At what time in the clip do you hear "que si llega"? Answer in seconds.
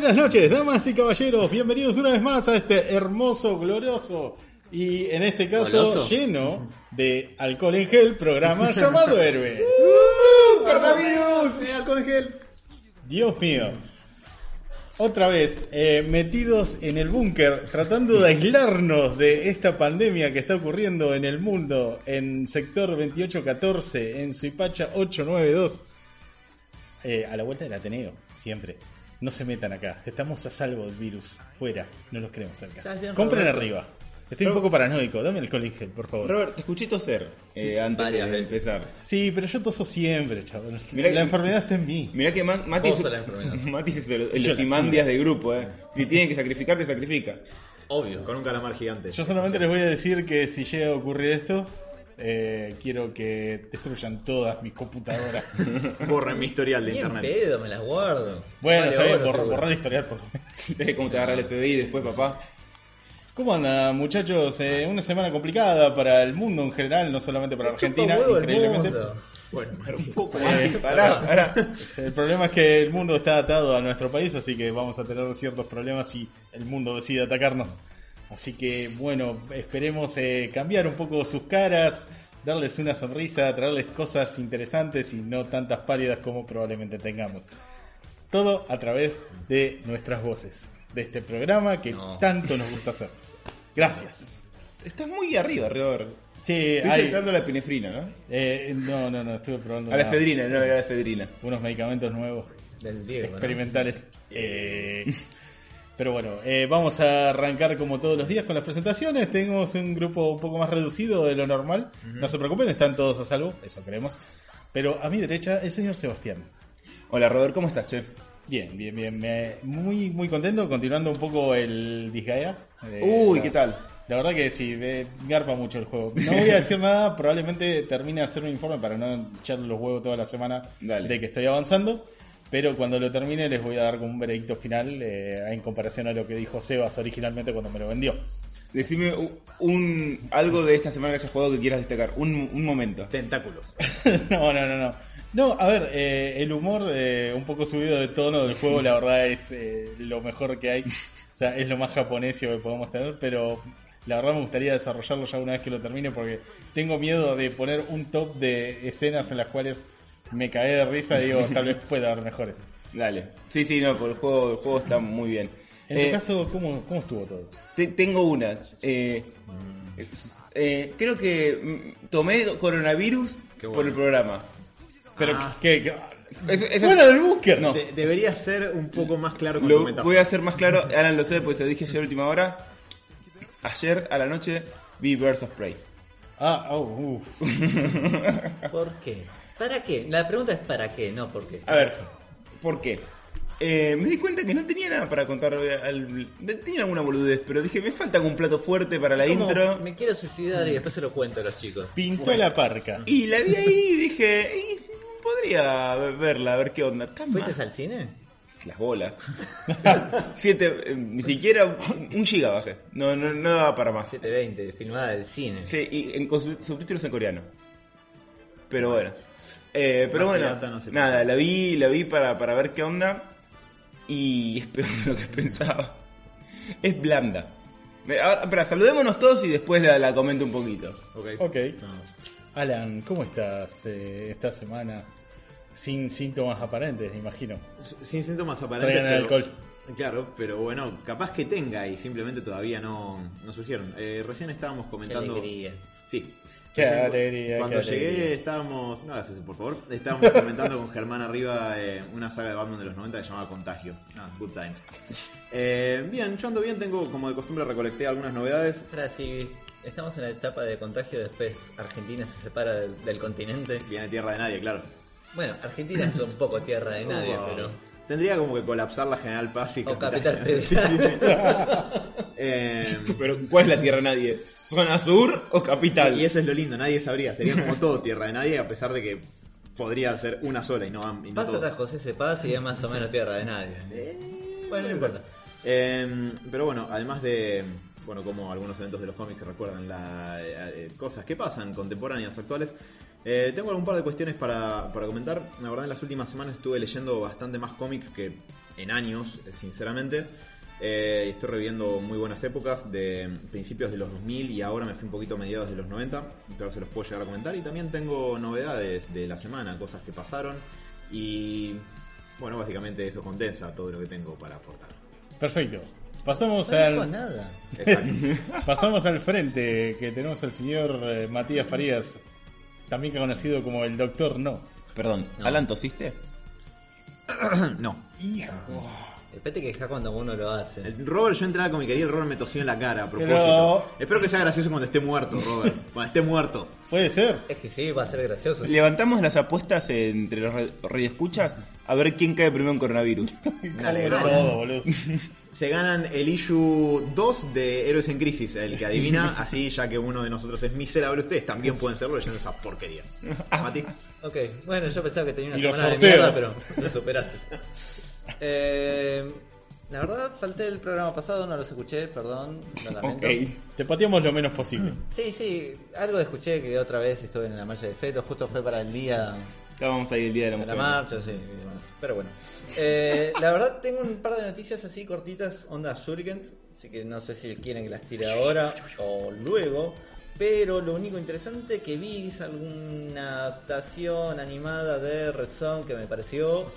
50.26-50.88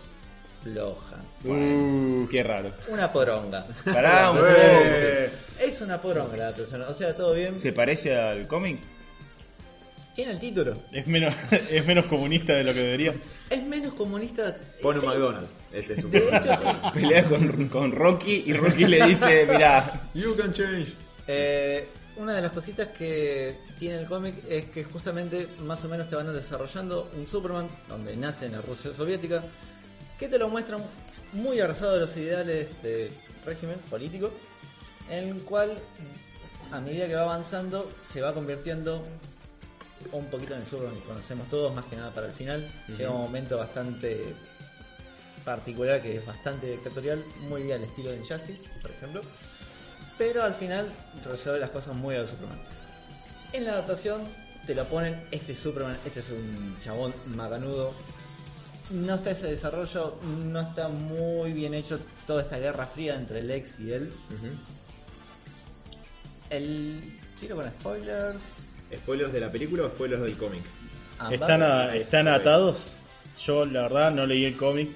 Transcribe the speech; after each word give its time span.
floja. 0.61 1.23
Uh, 1.43 2.27
qué 2.29 2.43
raro. 2.43 2.71
Una 2.87 3.11
poronga. 3.11 3.65
Pará. 3.83 4.31
Es 5.59 5.81
una 5.81 5.99
poronga 5.99 6.37
la 6.37 6.43
adaptación. 6.49 6.83
O 6.83 6.93
sea, 6.93 7.15
todo 7.15 7.33
bien. 7.33 7.59
¿Se 7.59 7.73
parece 7.73 8.15
al 8.15 8.45
cómic? 8.47 8.79
Tiene 10.15 10.33
el 10.33 10.39
título. 10.39 10.73
Es 10.91 11.07
menos, 11.07 11.33
es 11.69 11.85
menos 11.85 12.05
comunista 12.05 12.53
de 12.53 12.63
lo 12.63 12.73
que 12.73 12.79
debería. 12.81 13.13
Es 13.49 13.63
menos 13.63 13.93
comunista. 13.93 14.55
Pone 14.81 14.99
un 14.99 15.05
Sí. 15.05 15.07
McDonald's. 15.07 15.49
Ese 15.71 15.93
es 15.93 16.03
un 16.03 16.11
De 16.11 16.17
hecho, 16.19 16.53
sí. 16.53 16.67
Pelea 16.93 17.23
con, 17.25 17.67
con 17.69 17.91
Rocky 17.93 18.43
y 18.45 18.53
Rocky 18.53 18.85
le 18.85 19.05
dice, 19.07 19.47
mira, 19.49 20.09
You 20.13 20.35
can 20.35 20.53
change. 20.53 20.93
Eh, 21.27 21.87
una 22.17 22.33
de 22.35 22.41
las 22.41 22.51
cositas 22.51 22.89
que 22.89 23.55
tiene 23.79 23.99
el 23.99 24.05
cómic 24.05 24.35
es 24.49 24.65
que 24.65 24.83
justamente 24.83 25.47
más 25.65 25.83
o 25.85 25.87
menos 25.87 26.09
te 26.09 26.15
van 26.17 26.31
desarrollando 26.33 27.09
un 27.15 27.25
Superman 27.27 27.67
donde 27.87 28.15
nace 28.17 28.47
en 28.47 28.51
la 28.51 28.61
Rusia 28.61 28.91
soviética 28.95 29.43
que 30.19 30.27
te 30.27 30.37
lo 30.37 30.49
muestran 30.49 30.83
muy 31.31 31.59
abrazado 31.61 31.93
de 31.93 31.99
los 32.01 32.15
ideales 32.17 32.67
del 32.83 33.11
régimen 33.45 33.77
político 33.89 34.29
en 35.09 35.29
el 35.29 35.41
cual 35.43 35.77
a 36.71 36.79
medida 36.81 37.07
que 37.07 37.15
va 37.15 37.23
avanzando 37.23 37.89
se 38.11 38.21
va 38.21 38.33
convirtiendo 38.33 39.03
un 40.11 40.25
poquito 40.25 40.55
en 40.55 40.61
el 40.61 40.67
Superman 40.67 40.95
que 40.95 41.07
conocemos 41.07 41.49
todos 41.49 41.73
más 41.73 41.85
que 41.85 41.95
nada 41.95 42.11
para 42.11 42.27
el 42.27 42.33
final 42.33 42.69
llega 42.87 43.11
un 43.11 43.21
momento 43.21 43.57
bastante 43.57 44.33
particular 45.45 46.01
que 46.01 46.17
es 46.17 46.25
bastante 46.25 46.71
dictatorial 46.71 47.23
muy 47.49 47.71
al 47.71 47.83
estilo 47.83 48.11
de 48.11 48.17
Injustice 48.17 48.59
por 48.81 48.91
ejemplo 48.91 49.21
pero 50.21 50.43
al 50.43 50.53
final 50.53 50.87
resuelve 51.25 51.59
las 51.59 51.71
cosas 51.71 51.95
muy 51.95 52.15
al 52.15 52.27
Superman. 52.27 52.59
En 53.53 53.65
la 53.65 53.71
adaptación 53.71 54.21
te 54.67 54.75
lo 54.75 54.85
ponen, 54.85 55.19
este 55.31 55.55
Superman, 55.55 55.97
este 56.05 56.19
es 56.19 56.29
un 56.29 56.77
chabón 56.83 57.11
macanudo. 57.25 57.91
No 58.91 59.15
está 59.15 59.31
ese 59.31 59.47
desarrollo, 59.47 60.19
no 60.23 60.61
está 60.61 60.89
muy 60.89 61.53
bien 61.53 61.73
hecho 61.73 61.99
toda 62.27 62.43
esta 62.43 62.59
guerra 62.59 62.85
fría 62.85 63.15
entre 63.15 63.39
el 63.39 63.49
ex 63.49 63.79
y 63.79 63.93
él. 63.93 64.13
El 66.51 67.19
tiro 67.39 67.55
con 67.55 67.67
spoilers. 67.67 68.41
¿Spoilers 68.97 69.31
de 69.33 69.39
la 69.39 69.51
película 69.51 69.83
o 69.83 69.87
spoilers 69.89 70.21
del 70.23 70.35
cómic? 70.37 70.63
Están, 71.29 71.61
a- 71.63 71.95
están 71.95 72.27
atados. 72.27 72.97
Yo, 73.45 73.65
la 73.65 73.83
verdad, 73.83 74.11
no 74.11 74.25
leí 74.25 74.45
el 74.45 74.55
cómic, 74.57 74.89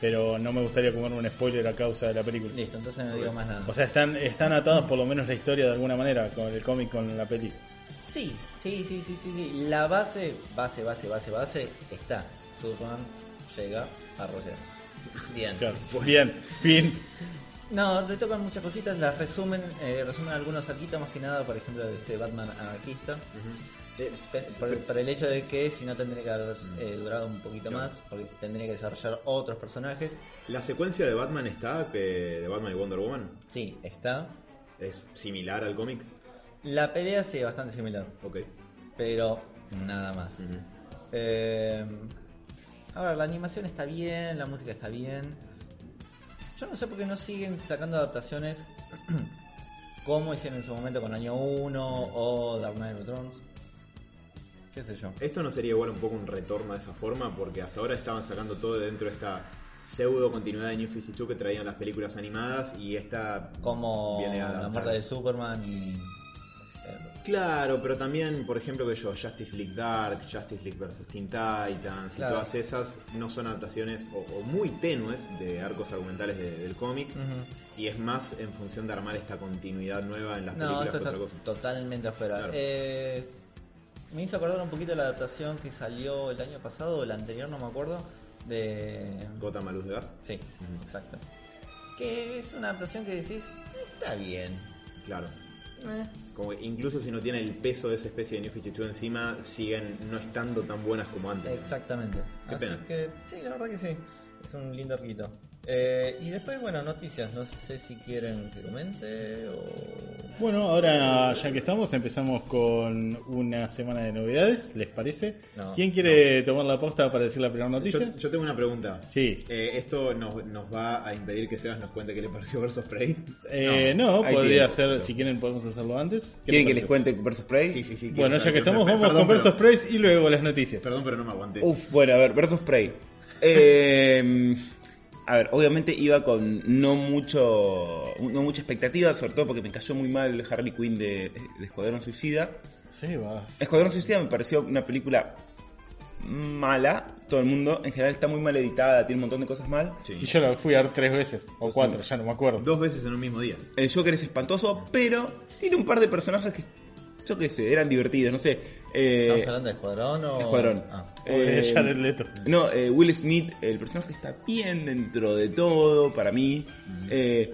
pero 0.00 0.38
no 0.38 0.52
me 0.52 0.60
gustaría 0.62 0.92
comerme 0.92 1.18
un 1.18 1.26
spoiler 1.28 1.66
a 1.66 1.72
causa 1.74 2.08
de 2.08 2.14
la 2.14 2.22
película. 2.22 2.52
Listo, 2.54 2.78
entonces 2.78 3.04
no 3.04 3.14
digo 3.16 3.32
más 3.32 3.46
nada. 3.46 3.64
O 3.66 3.74
sea, 3.74 3.84
están, 3.84 4.16
están 4.16 4.52
atados 4.52 4.84
por 4.86 4.98
lo 4.98 5.06
menos 5.06 5.26
la 5.28 5.34
historia 5.34 5.66
de 5.66 5.72
alguna 5.72 5.96
manera, 5.96 6.28
con 6.30 6.46
el 6.48 6.62
cómic 6.62 6.90
con 6.90 7.16
la 7.16 7.24
peli. 7.26 7.52
Sí, 8.12 8.34
sí, 8.62 8.84
sí, 8.88 9.02
sí, 9.06 9.16
sí, 9.22 9.32
sí. 9.34 9.64
La 9.68 9.86
base, 9.86 10.34
base, 10.56 10.82
base, 10.82 11.08
base, 11.08 11.30
base 11.30 11.68
está. 11.90 12.24
Superman 12.60 12.98
llega 13.56 13.86
a 14.18 14.26
Rusia. 14.26 14.52
Bien. 15.34 15.56
Claro. 15.56 15.76
Bien, 16.04 16.32
bien. 16.62 16.92
No, 17.70 18.02
le 18.06 18.16
tocan 18.16 18.40
muchas 18.42 18.62
cositas, 18.62 18.98
las 18.98 19.16
resumen, 19.16 19.62
eh, 19.82 20.02
resumen 20.04 20.30
algunos 20.34 20.68
arquitos 20.68 21.00
más 21.00 21.08
que 21.10 21.20
nada, 21.20 21.44
por 21.44 21.56
ejemplo, 21.56 21.86
de 21.86 21.94
este 21.94 22.16
Batman 22.16 22.50
anarquista. 22.58 23.16
Eh, 23.98 24.10
pe- 24.32 24.48
por, 24.58 24.76
por 24.78 24.98
el 24.98 25.08
hecho 25.08 25.26
de 25.28 25.42
que 25.42 25.70
si 25.70 25.84
no 25.84 25.94
tendría 25.94 26.22
que 26.24 26.30
haber 26.30 26.56
eh, 26.78 26.96
durado 26.96 27.26
un 27.28 27.38
poquito 27.40 27.70
más, 27.70 27.92
porque 28.08 28.24
tendría 28.40 28.66
que 28.66 28.72
desarrollar 28.72 29.20
otros 29.24 29.56
personajes. 29.58 30.10
¿La 30.48 30.62
secuencia 30.62 31.06
de 31.06 31.14
Batman 31.14 31.46
está, 31.46 31.88
que 31.92 31.98
de 32.40 32.48
Batman 32.48 32.72
y 32.72 32.74
Wonder 32.74 32.98
Woman? 32.98 33.30
Sí, 33.48 33.78
está. 33.84 34.26
¿Es 34.80 35.04
similar 35.14 35.62
al 35.62 35.76
cómic? 35.76 36.00
La 36.64 36.92
pelea 36.92 37.22
sí 37.22 37.42
bastante 37.42 37.74
similar, 37.74 38.04
Ok. 38.24 38.38
pero 38.96 39.40
nada 39.70 40.12
más. 40.12 40.32
Ujú. 40.34 40.58
Eh, 41.12 41.84
a 42.94 43.02
ver, 43.02 43.16
la 43.16 43.24
animación 43.24 43.64
está 43.66 43.84
bien, 43.84 44.38
la 44.38 44.46
música 44.46 44.72
está 44.72 44.88
bien. 44.88 45.22
Yo 46.60 46.66
no 46.66 46.76
sé 46.76 46.86
por 46.86 46.98
qué 46.98 47.06
no 47.06 47.16
siguen 47.16 47.58
sacando 47.66 47.96
adaptaciones 47.96 48.58
como 50.04 50.34
hicieron 50.34 50.58
en 50.60 50.66
su 50.66 50.74
momento 50.74 51.00
con 51.00 51.14
Año 51.14 51.34
1 51.34 52.10
o 52.14 52.58
Dark 52.58 52.74
Knight 52.74 52.98
Returns. 52.98 53.34
¿Qué 54.74 54.84
sé 54.84 54.94
yo? 54.96 55.10
Esto 55.20 55.42
no 55.42 55.50
sería 55.50 55.70
igual 55.70 55.88
un 55.88 55.96
poco 55.96 56.16
un 56.16 56.26
retorno 56.26 56.74
de 56.74 56.78
esa 56.78 56.92
forma, 56.92 57.34
porque 57.34 57.62
hasta 57.62 57.80
ahora 57.80 57.94
estaban 57.94 58.24
sacando 58.24 58.56
todo 58.56 58.78
de 58.78 58.86
dentro 58.86 59.06
de 59.06 59.14
esta 59.14 59.42
pseudo 59.86 60.30
continuidad 60.30 60.68
de 60.68 60.76
New 60.76 60.88
52 60.88 61.28
que 61.28 61.34
traían 61.34 61.64
las 61.64 61.74
películas 61.76 62.16
animadas 62.16 62.74
y 62.78 62.94
esta 62.94 63.50
Como 63.62 64.18
viene 64.18 64.42
a 64.42 64.62
la 64.62 64.68
muerte 64.68 64.90
de 64.90 65.02
Superman 65.02 65.64
y... 65.64 65.98
eh, 66.90 67.06
Claro, 67.24 67.80
pero 67.82 67.96
también, 67.96 68.46
por 68.46 68.56
ejemplo, 68.56 68.86
que 68.88 68.96
yo, 68.96 69.10
Justice 69.10 69.54
League 69.56 69.74
Dark, 69.74 70.20
Justice 70.22 70.64
League 70.64 70.78
vs. 70.78 71.06
Teen 71.12 71.26
Titans 71.26 72.14
Claro. 72.16 72.34
y 72.34 72.38
todas 72.38 72.54
esas 72.54 72.94
no 73.14 73.28
son 73.30 73.46
adaptaciones 73.46 74.02
o, 74.14 74.18
o 74.38 74.42
muy 74.42 74.70
tenues 74.80 75.20
de 75.38 75.60
arcos 75.60 75.92
argumentales 75.92 76.38
de- 76.38 76.56
del 76.58 76.74
cómic 76.76 77.08
y 77.76 77.86
es 77.88 77.98
más 77.98 78.34
en 78.38 78.50
función 78.54 78.86
de 78.86 78.94
armar 78.94 79.16
esta 79.16 79.36
continuidad 79.36 80.02
nueva 80.02 80.38
en 80.38 80.46
las 80.46 80.56
No, 80.56 80.64
películas 80.80 80.86
esto 80.86 80.98
que 80.98 81.04
está 81.04 81.10
otra 81.10 81.20
cosa. 81.30 81.44
totalmente 81.44 82.08
afuera. 82.08 82.36
Claro. 82.38 82.52
Eh, 82.54 83.28
me 84.14 84.22
hizo 84.22 84.36
acordar 84.36 84.60
un 84.62 84.70
poquito 84.70 84.94
la 84.94 85.02
adaptación 85.04 85.56
que 85.58 85.70
salió 85.70 86.30
el 86.30 86.40
año 86.40 86.58
pasado 86.58 86.98
o 86.98 87.02
el 87.04 87.10
anterior, 87.12 87.48
no 87.48 87.58
me 87.58 87.66
acuerdo, 87.66 88.02
de... 88.46 89.28
Gotham 89.38 89.68
a 89.68 89.72
luz 89.72 89.84
de 89.84 89.92
gas. 89.94 90.06
Sí, 90.26 90.40
exacto. 90.82 91.18
Que 91.98 92.38
es 92.38 92.52
una 92.54 92.70
adaptación 92.70 93.04
que 93.04 93.14
decís, 93.16 93.44
está 93.94 94.14
bien. 94.14 94.58
Claro. 95.04 95.26
Eh, 95.82 96.06
Como 96.34 96.50
que 96.50 96.62
incluso 96.64 97.00
si 97.00 97.10
no 97.10 97.20
tiene 97.20 97.40
el 97.40 97.54
peso 97.54 97.88
de 97.88 97.96
esa 97.96 98.08
especie 98.08 98.36
de 98.38 98.42
New 98.42 98.52
52 98.52 98.88
encima, 98.90 99.36
siguen 99.42 99.96
no 100.10 100.18
estando 100.18 100.62
tan 100.62 100.82
buenas 100.84 101.08
como 101.08 101.30
antes. 101.30 101.50
Exactamente. 101.52 102.18
Qué 102.48 102.54
Así 102.54 102.64
pena. 102.64 102.78
que 102.86 103.08
sí, 103.28 103.36
la 103.42 103.50
verdad 103.50 103.68
que 103.68 103.78
sí. 103.78 103.96
Es 104.44 104.54
un 104.54 104.76
lindo 104.76 104.94
arquito. 104.94 105.30
Eh, 105.66 106.16
y 106.22 106.30
después, 106.30 106.60
bueno, 106.60 106.82
noticias. 106.82 107.32
No 107.34 107.44
sé 107.44 107.78
si 107.86 107.94
quieren 107.96 108.50
que 108.50 108.62
comente 108.62 109.46
o... 109.48 109.62
Bueno, 110.40 110.62
ahora 110.62 111.34
ya 111.34 111.52
que 111.52 111.58
estamos, 111.58 111.92
empezamos 111.92 112.44
con 112.44 113.14
una 113.28 113.68
semana 113.68 114.00
de 114.00 114.10
novedades, 114.12 114.74
¿les 114.74 114.88
parece? 114.88 115.36
No, 115.54 115.74
¿Quién 115.74 115.90
quiere 115.90 116.42
tomar 116.44 116.64
la 116.64 116.80
posta 116.80 117.12
para 117.12 117.24
decir 117.24 117.42
la 117.42 117.50
primera 117.50 117.68
noticia? 117.68 118.00
Yo, 118.00 118.16
yo 118.16 118.30
tengo 118.30 118.42
una 118.44 118.56
pregunta. 118.56 119.02
Sí. 119.08 119.44
Eh, 119.50 119.72
¿Esto 119.74 120.14
nos, 120.14 120.42
nos 120.46 120.64
va 120.74 121.06
a 121.06 121.14
impedir 121.14 121.46
que 121.46 121.58
Sebas 121.58 121.78
nos 121.78 121.90
cuente 121.90 122.14
qué 122.14 122.22
le 122.22 122.30
pareció 122.30 122.58
Versus 122.62 122.84
Prey? 122.86 123.14
Eh, 123.50 123.92
no, 123.94 124.22
podría 124.22 124.66
tiempo, 124.66 124.74
ser, 124.74 124.88
pero- 124.88 125.00
si 125.02 125.14
quieren 125.14 125.38
podemos 125.40 125.66
hacerlo 125.66 125.98
antes. 125.98 126.38
¿Qué 126.46 126.52
¿Quieren 126.52 126.68
que 126.68 126.74
les 126.74 126.86
cuente 126.86 127.12
Versus 127.12 127.44
Prey? 127.44 127.70
Sí, 127.74 127.84
sí, 127.84 127.96
sí. 127.98 128.08
Bueno, 128.10 128.38
ya 128.38 128.50
que 128.50 128.60
estamos, 128.60 128.84
Perdón, 128.86 129.00
vamos 129.02 129.18
con 129.18 129.28
Versus 129.28 129.52
Praise 129.52 129.88
y 129.90 129.98
luego 129.98 130.30
las 130.30 130.42
noticias. 130.42 130.82
Perdón, 130.82 131.04
pero 131.04 131.18
no 131.18 131.24
me 131.26 131.32
aguanté. 131.32 131.60
Uf, 131.62 131.90
bueno, 131.90 132.14
a 132.14 132.16
ver, 132.16 132.32
Versus 132.32 132.60
Prey. 132.60 132.90
Eh, 133.40 134.56
a 135.26 135.36
ver, 135.36 135.48
obviamente 135.52 135.94
iba 135.94 136.24
con 136.24 136.80
no 136.80 136.96
mucho 136.96 138.04
no 138.20 138.42
mucha 138.42 138.62
expectativa, 138.62 139.14
sobre 139.14 139.32
todo 139.32 139.46
porque 139.46 139.62
me 139.62 139.70
cayó 139.70 139.94
muy 139.94 140.08
mal 140.08 140.34
el 140.34 140.46
Harley 140.52 140.72
Quinn 140.72 140.98
de, 140.98 141.30
de 141.58 141.64
Escuadrón 141.64 142.00
Suicida. 142.00 142.50
Sí, 142.90 143.16
vas. 143.16 143.60
Escuadrón 143.60 143.92
Suicida 143.92 144.18
me 144.18 144.28
pareció 144.28 144.62
una 144.62 144.84
película 144.84 145.36
mala, 146.26 147.06
todo 147.28 147.40
el 147.40 147.46
mundo 147.46 147.80
en 147.84 147.92
general 147.92 148.12
está 148.12 148.26
muy 148.26 148.40
mal 148.40 148.56
editada, 148.56 149.06
tiene 149.06 149.18
un 149.18 149.22
montón 149.22 149.40
de 149.40 149.46
cosas 149.46 149.68
mal. 149.68 149.92
Sí. 150.02 150.18
Y 150.20 150.26
yo 150.26 150.40
la 150.40 150.56
fui 150.56 150.74
a 150.74 150.82
ver 150.82 150.92
tres 150.92 151.12
veces, 151.12 151.48
o 151.60 151.70
cuatro, 151.72 152.00
ya 152.00 152.16
no 152.16 152.24
me 152.24 152.32
acuerdo. 152.32 152.60
Dos 152.60 152.80
veces 152.80 153.04
en 153.04 153.14
un 153.14 153.20
mismo 153.20 153.40
día. 153.40 153.56
El 153.76 153.92
Joker 153.92 154.14
es 154.14 154.22
espantoso, 154.22 154.88
pero 154.90 155.30
tiene 155.60 155.76
un 155.76 155.84
par 155.84 156.00
de 156.00 156.08
personajes 156.08 156.52
que 156.52 156.64
yo 157.26 157.38
qué 157.38 157.48
sé, 157.48 157.72
eran 157.72 157.88
divertidos, 157.88 158.32
no 158.32 158.38
sé. 158.38 158.79
Eh, 158.94 159.24
¿Estamos 159.26 159.46
hablando 159.46 159.68
de 159.68 159.72
Escuadrón 159.74 160.24
o...? 160.24 160.40
Escuadrón. 160.40 160.84
Ah. 160.90 161.06
Eh, 161.26 161.72
Jared 161.74 161.96
Leto. 161.96 162.24
No, 162.46 162.70
eh, 162.70 162.90
Will 162.90 163.14
Smith, 163.14 163.52
el 163.60 163.78
personaje 163.78 164.12
está 164.12 164.34
bien 164.46 164.86
dentro 164.86 165.34
de 165.36 165.48
todo, 165.50 166.12
para 166.12 166.32
mí. 166.32 166.64
Eh, 167.10 167.52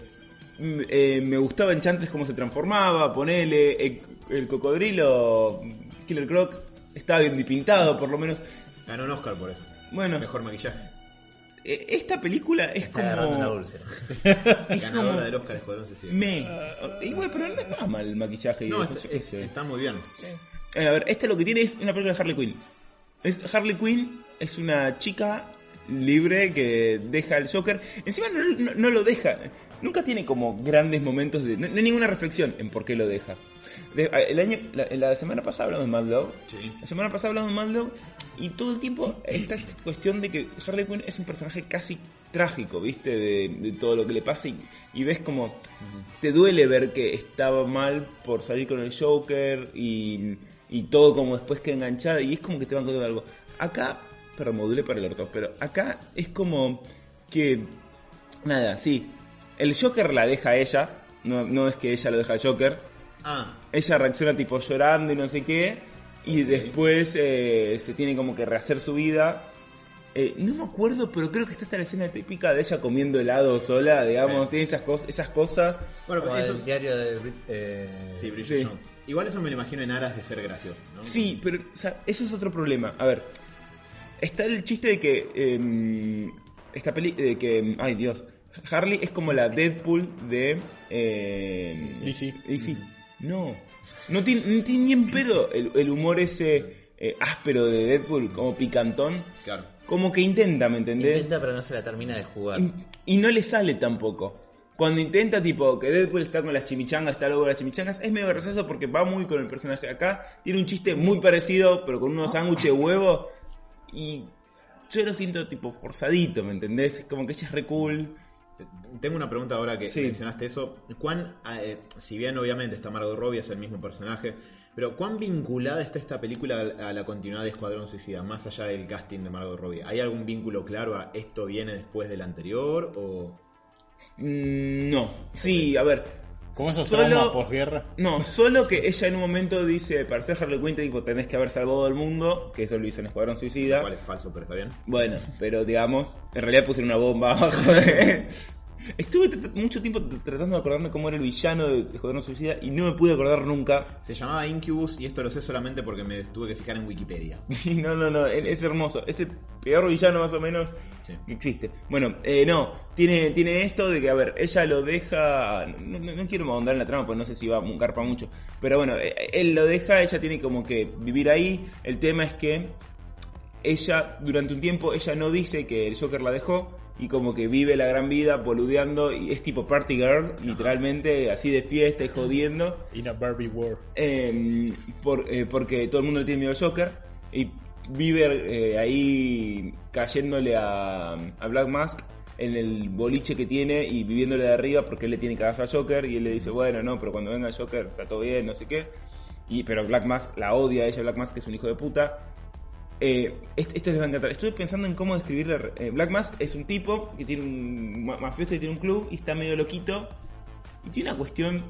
m- 0.59 0.85
eh, 0.89 1.21
me 1.27 1.37
gustaba 1.39 1.73
Enchantress 1.73 2.11
cómo 2.11 2.25
se 2.25 2.33
transformaba, 2.35 3.13
ponele. 3.13 3.73
eh, 3.85 4.03
el 4.31 4.47
cocodrilo, 4.49 5.63
Killer 6.07 6.27
Croc, 6.27 6.57
estaba 6.95 7.21
bien 7.21 7.45
pintado, 7.45 7.99
por 7.99 8.09
lo 8.09 8.19
menos. 8.19 8.39
Ganó 8.87 9.05
un 9.05 9.11
Oscar 9.13 9.35
por 9.35 9.51
eso. 9.51 9.61
Bueno, 9.93 10.19
Mejor 10.19 10.43
maquillaje. 10.43 10.79
eh, 11.65 11.87
esta 11.91 12.21
película 12.21 12.67
es 12.67 12.85
Está 12.85 13.01
agarrando 13.01 13.37
una 13.37 13.47
como. 13.49 13.59
úlcera. 13.61 13.85
Es 14.69 14.81
Ganadora 14.83 15.09
como. 15.13 15.21
del 15.23 15.35
Oscar 15.35 15.57
Escuadrón 15.57 15.87
Suicida. 15.89 16.13
Me. 16.13 16.47
Y 17.03 17.13
bueno, 17.15 17.33
pero 17.33 17.49
no 17.49 17.61
está 17.61 17.87
mal 17.87 18.07
el 18.07 18.17
maquillaje 18.17 18.67
y 18.67 18.69
No, 18.71 18.83
eso, 18.85 18.95
está, 18.95 19.05
yo 19.05 19.11
qué 19.11 19.23
sé. 19.23 19.43
está 19.45 19.63
muy 19.65 19.81
bien. 19.81 19.97
Eh, 20.23 20.37
a 20.77 20.91
ver, 20.93 21.05
este 21.07 21.27
lo 21.29 21.37
que 21.37 21.45
tiene 21.45 21.63
es 21.63 21.75
una 21.81 21.93
película 21.93 22.13
de 22.15 22.21
Harley 22.21 22.35
Quinn. 22.37 22.55
Es, 23.23 23.55
Harley 23.55 23.75
Quinn 23.77 24.21
es 24.39 24.59
una 24.59 24.99
chica 24.99 25.47
libre 25.89 26.53
que 26.53 27.01
deja 27.03 27.37
al 27.37 27.49
Joker. 27.49 27.81
Encima 28.05 28.29
no, 28.29 28.45
no- 28.59 28.75
no 28.75 28.91
lo 28.91 29.05
deja. 29.05 29.39
Nunca 29.83 30.03
tiene 30.05 30.25
como 30.25 30.63
grandes 30.63 31.03
momentos 31.03 31.45
de. 31.45 31.57
No, 31.57 31.69
no 31.69 31.77
hay 31.77 31.83
ninguna 31.83 32.07
reflexión 32.07 32.55
en 32.59 32.71
por 32.71 32.85
qué 32.85 32.97
lo 32.97 33.07
deja. 33.07 33.35
De- 33.95 34.11
el 34.29 34.39
año, 34.41 34.59
la, 34.75 34.87
la 34.97 35.17
semana 35.17 35.43
pasada 35.43 35.65
hablamos 35.77 36.07
de 36.07 36.15
Mad. 36.15 36.25
Sí. 36.49 36.73
La 36.81 36.87
semana 36.87 37.11
pasada 37.13 37.29
hablamos 37.31 37.51
de 37.51 37.81
Mad. 37.81 37.89
Y 38.39 38.51
todo 38.51 38.73
el 38.73 38.81
tiempo 38.81 39.21
esta 39.25 39.57
cuestión 39.83 40.21
de 40.21 40.29
que 40.31 40.47
Harley 40.67 40.85
Quinn 40.85 41.03
es 41.07 41.19
un 41.19 41.25
personaje 41.25 41.63
casi 41.63 41.99
trágico, 42.33 42.81
¿viste? 42.83 43.11
De, 43.11 43.49
de 43.49 43.73
todo 43.73 43.97
lo 43.97 44.07
que 44.07 44.13
le 44.13 44.21
pasa. 44.23 44.49
Y, 44.49 44.57
y 44.93 45.05
ves 45.05 45.21
como 45.21 45.55
te 46.21 46.33
duele 46.33 46.67
ver 46.67 46.93
que 46.93 47.15
estaba 47.15 47.67
mal 47.67 48.07
por 48.25 48.43
salir 48.43 48.67
con 48.67 48.81
el 48.81 48.95
Joker 48.95 49.71
y, 49.75 50.37
y 50.69 50.83
todo 50.85 51.15
como 51.15 51.37
después 51.37 51.61
queda 51.61 51.75
enganchada 51.75 52.21
y 52.21 52.35
es 52.35 52.41
como 52.41 52.59
que 52.59 52.67
te 52.67 52.75
van 52.75 52.85
contando 52.85 53.07
algo. 53.07 53.25
Acá, 53.59 53.99
perdón, 54.37 54.57
modulé 54.57 54.83
para 54.83 54.99
el 54.99 55.05
orto, 55.07 55.29
pero 55.33 55.51
acá 55.61 55.99
es 56.15 56.29
como 56.29 56.83
que, 57.31 57.61
nada, 58.45 58.79
sí, 58.79 59.07
el 59.59 59.75
Joker 59.75 60.13
la 60.13 60.27
deja 60.27 60.51
a 60.51 60.57
ella, 60.57 60.91
no, 61.25 61.45
no 61.45 61.69
es 61.69 61.77
que 61.77 61.93
ella 61.93 62.11
lo 62.11 62.19
deja 62.19 62.35
al 62.35 62.41
Joker, 62.41 62.79
Ah, 63.29 63.57
ella 63.73 63.99
reacciona 63.99 64.37
tipo 64.37 64.59
llorando 64.61 65.13
y 65.13 65.17
no 65.17 65.27
sé 65.29 65.43
qué, 65.43 65.79
y 66.27 66.43
después 66.45 67.17
eh, 67.19 67.77
se 67.81 67.95
tiene 67.95 68.15
como 68.15 68.37
que 68.37 68.45
rehacer 68.47 68.79
su 68.79 68.95
vida. 68.95 69.43
Eh, 70.15 70.35
no 70.39 70.55
me 70.55 70.63
acuerdo, 70.65 71.11
pero 71.11 71.31
creo 71.33 71.45
que 71.45 71.53
está 71.53 71.65
esta 71.65 71.77
la 71.77 71.83
escena 71.83 72.09
típica 72.09 72.55
de 72.55 72.61
ella 72.61 72.81
comiendo 72.81 73.19
helado 73.21 73.59
sola, 73.61 74.05
digamos, 74.05 74.45
Sí. 74.45 74.51
tiene 74.51 74.65
esas, 74.65 74.85
cos- 74.85 75.05
esas 75.09 75.29
cosas. 75.31 75.79
bueno, 76.07 76.23
pero 76.23 76.37
eso. 76.37 76.53
el 76.53 76.65
diario 76.65 76.97
de... 76.97 77.19
Brit- 77.21 77.35
Eh... 77.49 77.89
Sí, 78.21 78.31
Bridget 78.31 78.59
Sí. 78.59 78.65
Jones. 78.65 78.83
Igual 79.07 79.29
eso 79.29 79.41
me 79.41 79.51
lo 79.51 79.55
imagino 79.57 79.83
en 79.83 79.91
aras 79.93 80.17
de 80.17 80.23
ser 80.23 80.43
gracioso, 80.43 80.79
¿no? 80.97 81.05
Sí, 81.05 81.39
pero 81.43 81.59
o 81.73 81.77
sea, 81.77 82.03
eso 82.07 82.25
es 82.25 82.33
otro 82.33 82.51
problema. 82.51 82.95
A 82.99 83.07
ver, 83.07 83.23
está 84.21 84.45
el 84.45 84.65
chiste 84.65 84.89
de 84.89 85.01
que 85.01 85.29
eh, 85.35 86.31
esta 86.73 86.93
peli, 86.93 87.13
de 87.13 87.39
que, 87.39 87.77
ay 87.79 87.95
Dios, 87.95 88.25
Harley 88.71 88.99
es 89.03 89.11
como 89.11 89.33
la 89.33 89.49
Deadpool 89.49 90.09
de 90.29 90.59
eh, 90.91 91.95
DC. 92.03 92.35
DC. 92.49 92.77
No, 93.21 93.55
no 94.09 94.25
tiene, 94.25 94.43
no 94.47 94.63
tiene 94.65 94.85
ni 94.87 94.93
en 94.93 95.11
pedo 95.11 95.51
el, 95.53 95.71
el 95.75 95.91
humor 95.91 96.19
ese 96.21 96.89
eh, 96.99 97.15
áspero 97.21 97.67
de 97.67 97.85
Deadpool, 97.87 98.33
como 98.33 98.57
picantón, 98.57 99.23
Claro. 99.45 99.65
como 99.87 100.11
que 100.11 100.21
intenta, 100.21 100.69
¿me 100.69 100.79
entendés? 100.79 101.19
Intenta 101.19 101.41
pero 101.41 101.53
no 101.53 101.63
se 101.63 101.75
la 101.75 101.85
termina 101.85 102.17
de 102.17 102.25
jugar. 102.25 102.61
Y, 102.61 102.73
y 103.07 103.17
no 103.19 103.31
le 103.31 103.43
sale 103.43 103.75
tampoco. 103.75 104.46
Cuando 104.77 105.01
intenta, 105.01 105.43
tipo, 105.43 105.79
que 105.79 105.91
Deadpool 105.91 106.21
está 106.23 106.43
con 106.43 106.53
las 106.53 106.65
chimichangas, 106.65 107.15
está 107.15 107.29
luego 107.29 107.47
las 107.47 107.57
chimichangas, 107.57 107.99
es 108.01 108.13
medio 108.13 108.29
gracioso 108.29 108.67
porque 108.67 108.87
va 108.87 109.05
muy 109.05 109.25
con 109.27 109.41
el 109.41 109.47
personaje. 109.47 109.89
Acá 109.89 110.27
tiene 110.45 110.59
un 110.59 110.67
chiste 110.67 110.95
muy 110.95 111.21
parecido, 111.21 111.85
pero 111.87 111.99
con 111.99 112.11
unos 112.13 112.33
sándwiches 112.33 112.65
de 112.65 112.73
huevo. 112.73 113.31
Y 113.93 114.25
yo 114.91 115.03
lo 115.05 115.15
siento, 115.15 115.49
tipo, 115.49 115.73
forzadito, 115.73 116.43
¿me 116.45 116.53
entendés? 116.53 116.99
Es 116.99 117.05
como 117.07 117.25
que 117.27 117.33
ella 117.33 117.47
es 117.47 117.53
re 117.53 117.65
cool. 117.65 118.17
Tengo 119.01 119.17
una 119.17 119.29
pregunta 119.31 119.55
ahora 119.55 119.79
que 119.79 119.89
Sí. 119.89 120.01
mencionaste 120.03 120.47
eso. 120.47 120.77
¿Cuán, 120.99 121.37
eh, 121.59 121.79
si 121.99 122.19
bien 122.19 122.37
obviamente 122.37 122.77
está 122.77 122.91
Margot 122.91 123.19
Robbie, 123.19 123.41
es 123.41 123.49
el 123.51 123.59
mismo 123.59 123.81
personaje, 123.81 124.35
pero 124.75 124.95
cuán 124.97 125.19
vinculada 125.19 125.81
está 125.83 125.99
esta 125.99 126.21
película 126.21 126.61
a 126.61 126.93
la 126.93 127.05
continuidad 127.05 127.43
de 127.45 127.51
Escuadrón 127.51 127.89
Suicida, 127.89 128.23
más 128.23 128.47
allá 128.47 128.65
del 128.65 128.87
casting 128.87 129.21
de 129.21 129.31
Margot 129.31 129.59
Robbie? 129.59 129.83
¿Hay 129.85 130.01
algún 130.01 130.27
vínculo 130.27 130.65
claro 130.67 130.97
a 130.97 131.11
esto 131.15 131.47
viene 131.47 131.75
después 131.75 132.11
del 132.11 132.21
anterior 132.21 132.93
o...? 132.97 133.39
Mm, 134.19 134.91
no. 134.91 135.11
Sí, 135.35 135.77
a 135.77 135.83
ver. 135.83 136.05
Como 136.55 136.71
esos 136.71 136.89
solo- 136.89 137.33
posguerra. 137.33 137.85
No, 137.99 138.19
solo 138.21 138.67
que 138.67 138.87
ella 138.89 139.09
en 139.09 139.15
un 139.17 139.21
momento 139.21 139.67
dice, 139.67 140.07
para 140.07 140.23
ser 140.23 140.39
Harley 140.41 140.59
Quinn, 140.59 140.75
te 140.75 140.83
dijo, 140.83 141.03
tenés 141.03 141.27
que 141.27 141.37
haber 141.37 141.51
salvado 141.51 141.85
al 141.85 141.93
mundo, 141.93 142.51
que 142.57 142.63
eso 142.63 142.79
lo 142.79 142.87
hizo 142.87 143.01
en 143.01 143.09
Escuadrón 143.09 143.37
Suicida. 143.39 143.83
Cuál 143.83 143.93
es 143.93 144.01
falso, 144.01 144.31
pero 144.33 144.45
está 144.45 144.55
bien. 144.55 144.71
Bueno, 144.87 145.19
pero 145.39 145.67
digamos, 145.67 146.17
en 146.35 146.41
realidad 146.43 146.65
pusieron 146.65 146.89
una 146.91 146.99
bomba 146.99 147.33
abajo 147.33 147.73
de... 147.73 148.27
Estuve 148.97 149.31
mucho 149.55 149.81
tiempo 149.83 150.01
tr- 150.01 150.23
tratando 150.23 150.57
de 150.57 150.61
acordarme 150.61 150.91
cómo 150.91 151.09
era 151.09 151.17
el 151.17 151.23
villano 151.23 151.67
de 151.67 151.81
Escuadrón 151.95 152.23
Suicida 152.23 152.57
y 152.63 152.71
no 152.71 152.85
me 152.85 152.93
pude 152.93 153.13
acordar 153.15 153.43
nunca. 153.47 153.99
Se 154.03 154.15
llamaba 154.15 154.47
Incubus 154.47 155.01
y 155.01 155.07
esto 155.07 155.23
lo 155.23 155.31
sé 155.31 155.41
solamente 155.43 155.83
porque 155.83 156.05
me 156.05 156.23
tuve 156.25 156.49
que 156.49 156.57
fijar 156.57 156.77
en 156.77 156.87
Wikipedia. 156.87 157.41
No, 157.77 157.95
no, 157.95 158.11
no, 158.11 158.27
es, 158.27 158.45
es 158.45 158.63
hermoso. 158.63 159.07
Es 159.07 159.19
el 159.21 159.29
peor 159.63 159.89
villano 159.89 160.21
más 160.21 160.33
o 160.33 160.41
menos 160.41 160.73
Sí. 161.07 161.13
que 161.25 161.33
existe. 161.35 161.71
Bueno, 161.89 162.17
eh, 162.25 162.45
no, 162.45 162.73
tiene, 162.97 163.31
tiene 163.31 163.63
esto 163.63 163.89
de 163.89 164.01
que, 164.01 164.11
a 164.11 164.15
ver, 164.15 164.35
ella 164.37 164.65
lo 164.67 164.83
deja... 164.83 165.65
No, 165.67 166.01
no- 166.01 166.17
no 166.17 166.27
quiero 166.27 166.53
ahondar 166.53 166.75
en 166.75 166.81
la 166.81 166.87
trama 166.87 167.07
porque 167.07 167.19
no 167.21 167.25
sé 167.25 167.37
si 167.37 167.47
va 167.47 167.59
a 167.59 167.63
garpa 167.79 168.03
mucho. 168.03 168.29
Pero 168.61 168.79
bueno, 168.79 168.97
eh, 168.97 169.15
él 169.33 169.55
lo 169.55 169.65
deja, 169.67 170.03
ella 170.03 170.21
tiene 170.21 170.41
como 170.41 170.65
que 170.65 170.91
vivir 170.99 171.31
ahí. 171.31 171.65
El 171.85 171.99
tema 171.99 172.25
es 172.25 172.33
que 172.35 172.71
ella, 173.63 174.19
durante 174.21 174.55
un 174.55 174.61
tiempo, 174.61 174.93
ella 174.95 175.15
no 175.15 175.31
dice 175.31 175.67
que 175.67 175.87
el 175.87 175.97
Joker 175.97 176.21
la 176.23 176.31
dejó 176.33 176.77
y 176.99 177.09
como 177.09 177.35
que 177.35 177.47
vive 177.47 177.77
la 177.77 177.87
gran 177.87 178.09
vida 178.09 178.37
boludeando 178.37 179.13
y 179.13 179.31
es 179.31 179.43
tipo 179.43 179.67
party 179.67 179.97
girl, 179.97 180.33
literalmente, 180.43 181.31
así 181.31 181.51
de 181.51 181.63
fiesta 181.63 182.05
y 182.05 182.09
jodiendo. 182.09 182.77
In 182.95 183.09
a 183.09 183.13
Barbie 183.13 183.49
World. 183.49 183.79
Eh, 183.97 184.73
por- 185.03 185.27
eh, 185.29 185.45
porque 185.47 185.87
todo 185.89 186.01
el 186.01 186.05
mundo 186.07 186.21
le 186.21 186.27
tiene 186.27 186.39
miedo 186.41 186.53
al 186.53 186.59
Joker 186.59 186.91
y 187.33 187.51
vive 187.91 188.25
eh, 188.73 188.79
ahí 188.79 189.75
cayéndole 189.93 190.57
a, 190.57 191.13
a 191.13 191.47
Black 191.49 191.69
Mask 191.69 192.01
en 192.39 192.55
el 192.57 192.89
boliche 192.89 193.35
que 193.37 193.47
tiene 193.47 193.85
y 193.85 194.05
viviéndole 194.05 194.45
de 194.45 194.53
arriba 194.53 194.83
porque 194.87 195.05
él 195.07 195.11
le 195.13 195.19
tiene 195.19 195.37
cagazo 195.37 195.63
al 195.63 195.69
Joker 195.69 196.05
y 196.07 196.17
él 196.17 196.25
le 196.25 196.31
dice, 196.33 196.51
bueno, 196.51 196.83
no, 196.83 196.99
pero 196.99 197.13
cuando 197.13 197.31
venga 197.31 197.49
el 197.49 197.55
Joker 197.55 197.87
está 197.87 198.07
todo 198.07 198.21
bien, 198.21 198.47
no 198.47 198.55
sé 198.55 198.67
qué. 198.67 198.87
Y, 199.49 199.63
pero 199.63 199.87
Black 199.87 200.05
Mask 200.07 200.37
la 200.37 200.55
odia 200.55 200.87
ella, 200.87 201.03
Black 201.03 201.17
Mask 201.17 201.37
es 201.37 201.47
un 201.47 201.55
hijo 201.55 201.67
de 201.67 201.75
puta. 201.75 202.19
Eh, 203.01 203.35
est- 203.57 203.77
esto 203.77 203.91
les 203.91 204.01
va 204.01 204.05
a 204.05 204.09
encantar. 204.09 204.31
Estuve 204.31 204.53
pensando 204.53 204.87
en 204.87 204.95
cómo 204.95 205.15
describirle. 205.15 205.73
eh, 205.77 205.91
Black 205.91 206.11
Mask 206.11 206.35
es 206.39 206.55
un 206.55 206.65
tipo 206.65 207.13
que 207.17 207.25
tiene 207.25 207.43
un 207.43 208.07
ma- 208.07 208.17
mafioso 208.17 208.55
y 208.55 208.59
tiene 208.59 208.75
un 208.75 208.81
club 208.81 209.09
y 209.11 209.17
está 209.17 209.35
medio 209.35 209.57
loquito. 209.57 210.09
Y 210.85 210.91
tiene 210.91 211.11
una 211.11 211.19
cuestión, 211.19 211.65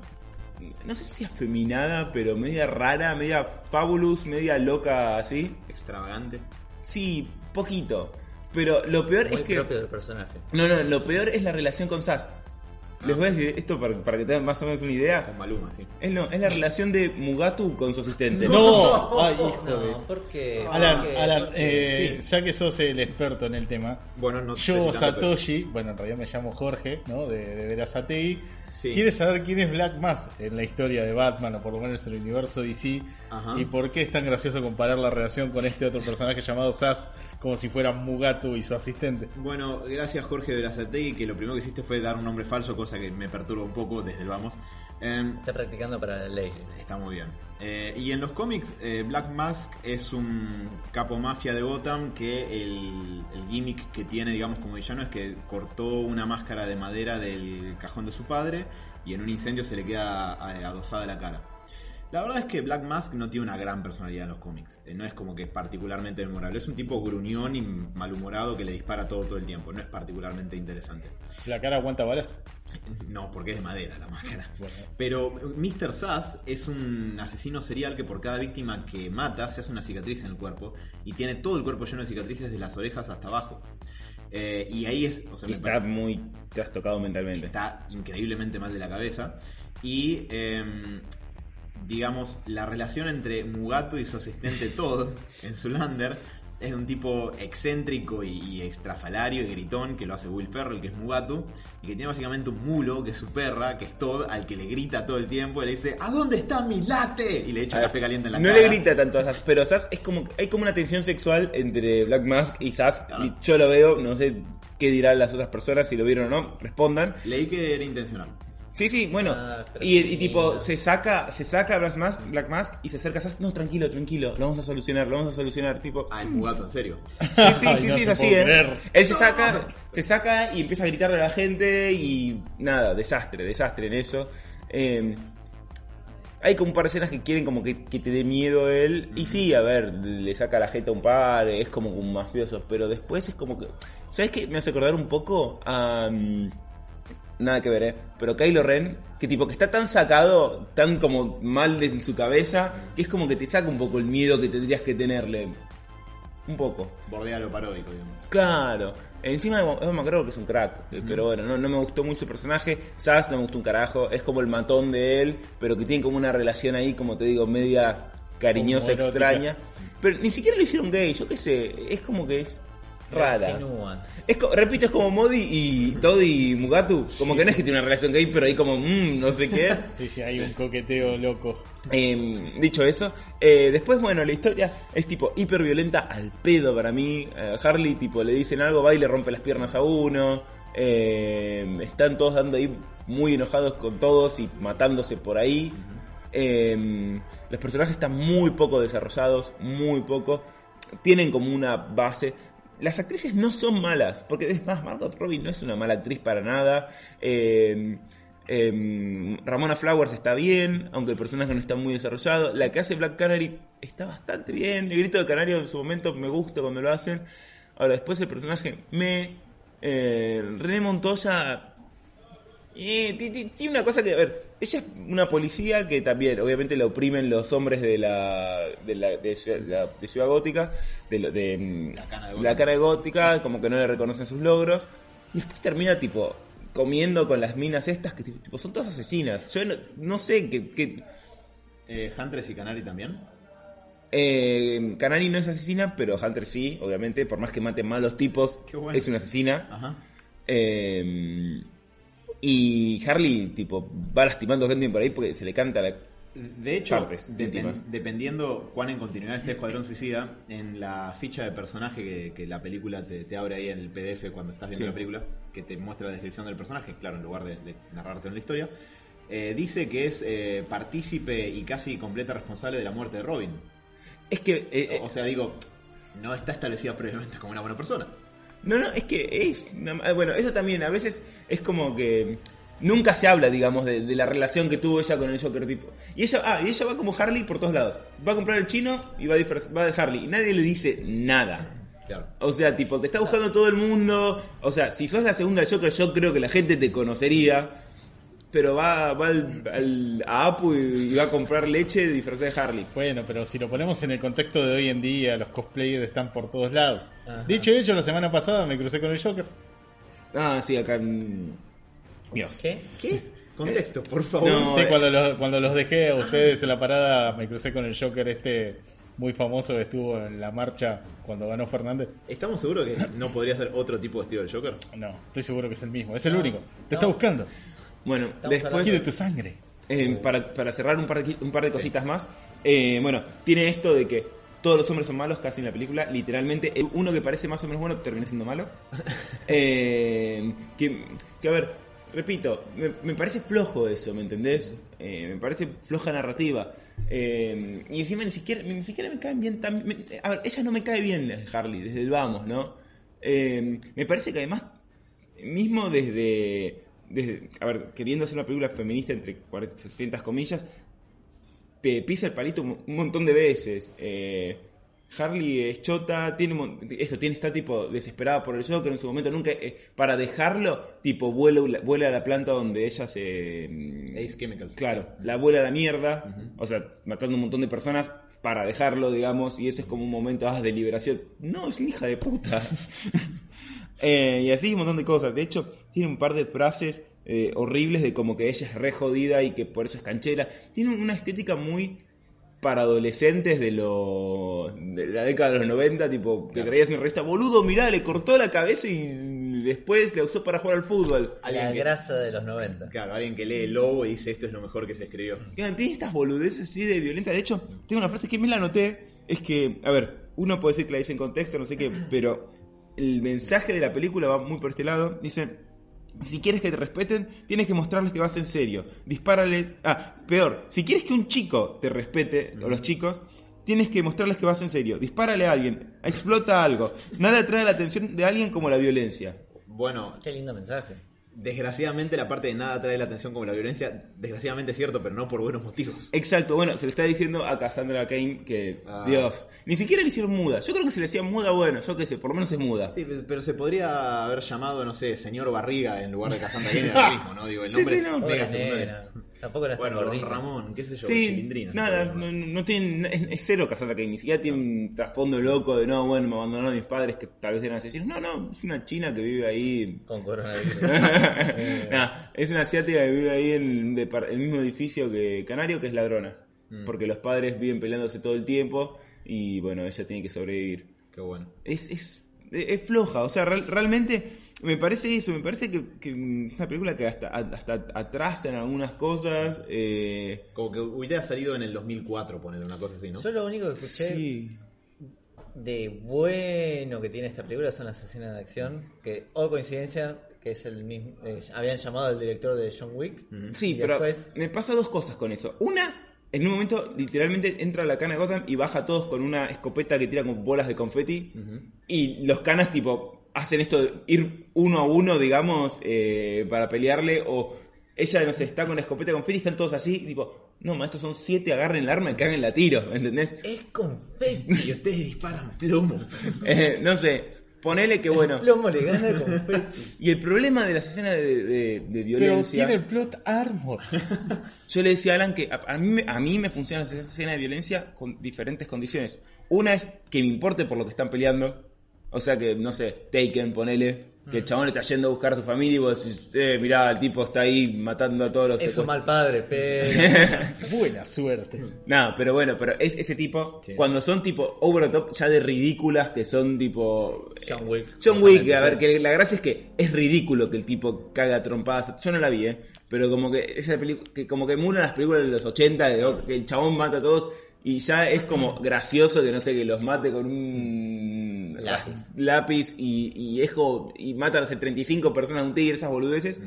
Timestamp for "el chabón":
534.38-534.66, 556.34-556.76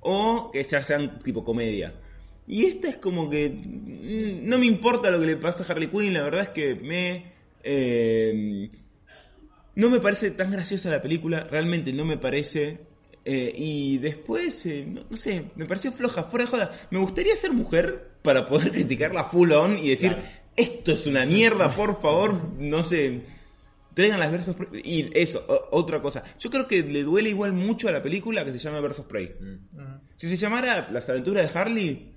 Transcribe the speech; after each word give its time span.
o 0.00 0.50
que 0.52 0.62
ya 0.62 0.82
sean 0.82 1.18
tipo 1.20 1.44
comedia. 1.44 1.94
Y 2.46 2.66
esta 2.66 2.88
es 2.88 2.96
como 2.98 3.28
que 3.28 3.48
mm, 3.50 4.48
no 4.48 4.58
me 4.58 4.66
importa 4.66 5.10
lo 5.10 5.18
que 5.20 5.26
le 5.26 5.36
pasa 5.36 5.64
a 5.64 5.66
Harley 5.72 5.88
Quinn, 5.88 6.12
la 6.14 6.22
verdad 6.22 6.42
es 6.42 6.48
que 6.50 6.74
me... 6.76 7.32
eh, 7.64 8.70
no 9.74 9.90
me 9.90 10.00
parece 10.00 10.30
tan 10.30 10.50
graciosa 10.50 10.90
la 10.90 11.02
película, 11.02 11.46
realmente 11.50 11.92
no 11.92 12.04
me 12.04 12.16
parece. 12.18 12.78
eh, 13.24 13.52
y 13.56 13.98
después, 13.98 14.64
eh, 14.66 14.84
no, 14.86 15.02
no 15.10 15.16
sé, 15.16 15.46
me 15.56 15.66
pareció 15.66 15.90
floja, 15.92 16.22
fuera 16.24 16.44
de 16.44 16.50
joda. 16.50 16.72
Me 16.90 16.98
gustaría 17.00 17.36
ser 17.36 17.52
mujer 17.52 18.12
para 18.22 18.46
poder 18.46 18.70
criticarla 18.72 19.24
full 19.24 19.50
on 19.52 19.78
y 19.78 19.88
decir, 19.90 20.12
Claro. 20.12 20.28
esto 20.56 20.92
es 20.92 21.06
una 21.06 21.26
mierda, 21.26 21.74
por 21.74 22.00
favor, 22.00 22.40
no 22.58 22.84
sé. 22.84 23.22
Traigan 23.96 24.20
las 24.20 24.30
versos 24.30 24.54
Prey. 24.54 24.82
Y 24.84 25.10
eso, 25.18 25.42
o- 25.48 25.68
otra 25.78 26.02
cosa. 26.02 26.22
Yo 26.38 26.50
creo 26.50 26.68
que 26.68 26.82
le 26.82 27.02
duele 27.02 27.30
igual 27.30 27.54
mucho 27.54 27.88
a 27.88 27.92
la 27.92 28.02
película 28.02 28.44
que 28.44 28.52
se 28.52 28.58
llama 28.58 28.80
Versus 28.80 29.06
Prey. 29.06 29.34
Mm. 29.40 29.78
Si 30.16 30.28
se 30.28 30.36
llamara 30.36 30.88
Las 30.92 31.08
aventuras 31.08 31.50
de 31.50 31.58
Harley, 31.58 32.12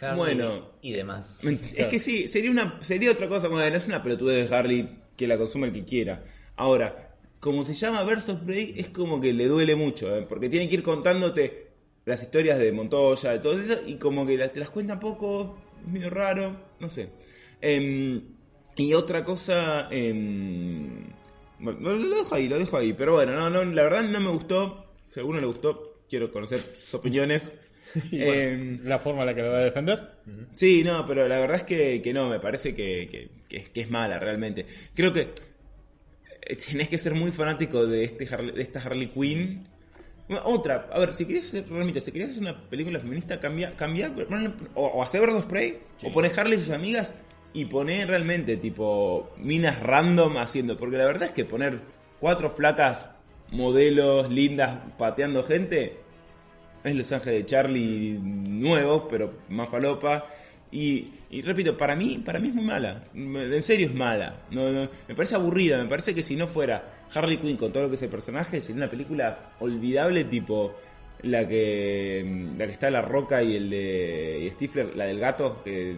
Harley 0.00 0.16
Bueno. 0.16 0.70
Y 0.80 0.92
demás. 0.92 1.38
Es 1.76 1.86
que 1.88 1.98
sí, 1.98 2.28
sería 2.28 2.50
una 2.50 2.78
sería 2.80 3.12
otra 3.12 3.28
cosa. 3.28 3.48
Bueno, 3.48 3.76
es 3.76 3.86
una 3.86 4.02
pelotudez 4.02 4.48
de 4.48 4.56
Harley 4.56 4.88
que 5.18 5.28
la 5.28 5.36
consuma 5.36 5.66
el 5.66 5.74
que 5.74 5.84
quiera. 5.84 6.24
Ahora, 6.56 7.14
como 7.40 7.62
se 7.64 7.74
llama 7.74 8.02
Versus 8.04 8.38
Prey, 8.40 8.72
es 8.78 8.88
como 8.88 9.20
que 9.20 9.34
le 9.34 9.46
duele 9.48 9.76
mucho, 9.76 10.16
¿eh? 10.16 10.24
porque 10.26 10.48
tiene 10.48 10.66
que 10.68 10.76
ir 10.76 10.82
contándote 10.82 11.68
las 12.06 12.22
historias 12.22 12.58
de 12.58 12.72
Montoya, 12.72 13.32
de 13.32 13.38
todo 13.40 13.60
eso, 13.60 13.78
y 13.86 13.96
como 13.96 14.26
que 14.26 14.38
las- 14.38 14.50
te 14.52 14.60
las 14.60 14.70
cuenta 14.70 14.98
poco, 14.98 15.58
es 15.84 15.92
medio 15.92 16.08
raro, 16.08 16.56
no 16.80 16.88
sé. 16.88 17.10
Em, 17.60 18.22
y 18.76 18.94
otra 18.94 19.24
cosa, 19.24 19.88
em, 19.90 21.10
bueno, 21.58 21.92
lo 21.94 22.16
dejo 22.16 22.34
ahí, 22.34 22.48
lo 22.48 22.58
dejo 22.58 22.76
ahí, 22.76 22.92
pero 22.92 23.14
bueno, 23.14 23.32
no, 23.32 23.50
no, 23.50 23.64
la 23.64 23.82
verdad 23.82 24.02
no 24.04 24.20
me 24.20 24.30
gustó. 24.30 24.86
Si 25.12 25.18
a 25.18 25.22
alguno 25.22 25.40
le 25.40 25.46
gustó, 25.46 26.02
quiero 26.08 26.30
conocer 26.30 26.58
sus 26.60 26.94
opiniones. 26.94 27.50
Em, 28.12 28.80
La 28.84 28.98
forma 28.98 29.20
en 29.22 29.26
la 29.28 29.34
que 29.34 29.40
lo 29.42 29.50
va 29.50 29.58
a 29.60 29.64
defender. 29.64 30.10
Sí, 30.54 30.84
no, 30.84 31.06
pero 31.06 31.26
la 31.26 31.38
verdad 31.40 31.56
es 31.56 31.62
que, 31.62 32.02
que 32.02 32.12
no, 32.12 32.28
me 32.28 32.38
parece 32.38 32.74
que, 32.74 33.08
que- 33.10 33.30
que- 33.48 33.70
que 33.72 33.80
es 33.80 33.90
mala 33.90 34.18
realmente. 34.18 34.66
Creo 34.94 35.10
que 35.12 35.30
eh, 36.42 36.56
tenés 36.56 36.88
que 36.90 36.98
ser 36.98 37.14
muy 37.14 37.32
fanático 37.32 37.86
de, 37.86 38.04
este 38.04 38.26
Harley- 38.28 38.52
de 38.54 38.62
esta 38.62 38.80
Harley 38.80 39.08
Quinn 39.08 39.66
Otra, 40.44 40.90
a 40.92 40.98
ver, 40.98 41.14
si 41.14 41.24
querías 41.24 41.46
hacer, 41.46 41.66
realmente, 41.70 42.02
si 42.02 42.12
querías 42.12 42.30
hacer 42.32 42.42
una 42.42 42.68
película 42.68 43.00
feminista, 43.00 43.40
cambia, 43.40 43.74
cambia 43.74 44.12
o, 44.74 44.86
o 44.86 45.02
hacer 45.02 45.22
Bird 45.22 45.36
of 45.36 45.46
Prey, 45.46 45.78
o 46.04 46.12
poner 46.12 46.38
Harley 46.38 46.58
y 46.58 46.62
sus 46.62 46.70
amigas 46.70 47.14
y 47.52 47.64
poner 47.64 48.08
realmente, 48.08 48.56
tipo, 48.56 49.30
minas 49.38 49.82
random 49.82 50.36
haciendo. 50.36 50.76
Porque 50.76 50.96
la 50.96 51.06
verdad 51.06 51.28
es 51.28 51.32
que 51.32 51.44
poner 51.44 51.80
cuatro 52.20 52.50
flacas 52.50 53.10
modelos 53.50 54.30
lindas 54.30 54.80
pateando 54.98 55.42
gente 55.42 55.98
es 56.84 56.94
Los 56.94 57.10
Ángeles 57.12 57.40
de 57.40 57.46
Charlie 57.46 58.18
nuevos, 58.20 59.04
pero 59.08 59.32
más 59.48 59.68
falopa. 59.68 60.26
Y, 60.70 61.12
y 61.30 61.42
repito, 61.42 61.76
para 61.76 61.96
mí, 61.96 62.22
para 62.24 62.38
mí 62.38 62.48
es 62.48 62.54
muy 62.54 62.64
mala. 62.64 63.04
En 63.14 63.62
serio 63.62 63.86
es 63.86 63.94
mala. 63.94 64.42
No, 64.50 64.70
no, 64.70 64.88
me 65.08 65.14
parece 65.14 65.34
aburrida. 65.34 65.82
Me 65.82 65.88
parece 65.88 66.14
que 66.14 66.22
si 66.22 66.36
no 66.36 66.46
fuera 66.46 67.06
Harley 67.14 67.38
Quinn 67.38 67.56
con 67.56 67.72
todo 67.72 67.84
lo 67.84 67.88
que 67.88 67.96
es 67.96 68.02
el 68.02 68.10
personaje, 68.10 68.60
sería 68.60 68.82
una 68.82 68.90
película 68.90 69.52
olvidable 69.60 70.24
tipo 70.24 70.74
la 71.22 71.48
que 71.48 72.48
la 72.56 72.66
que 72.66 72.72
está 72.72 72.90
La 72.90 73.02
Roca 73.02 73.42
y 73.42 73.56
el 73.56 73.70
de 73.70 74.50
Stifler, 74.52 74.94
la 74.94 75.06
del 75.06 75.18
gato, 75.18 75.62
que 75.64 75.96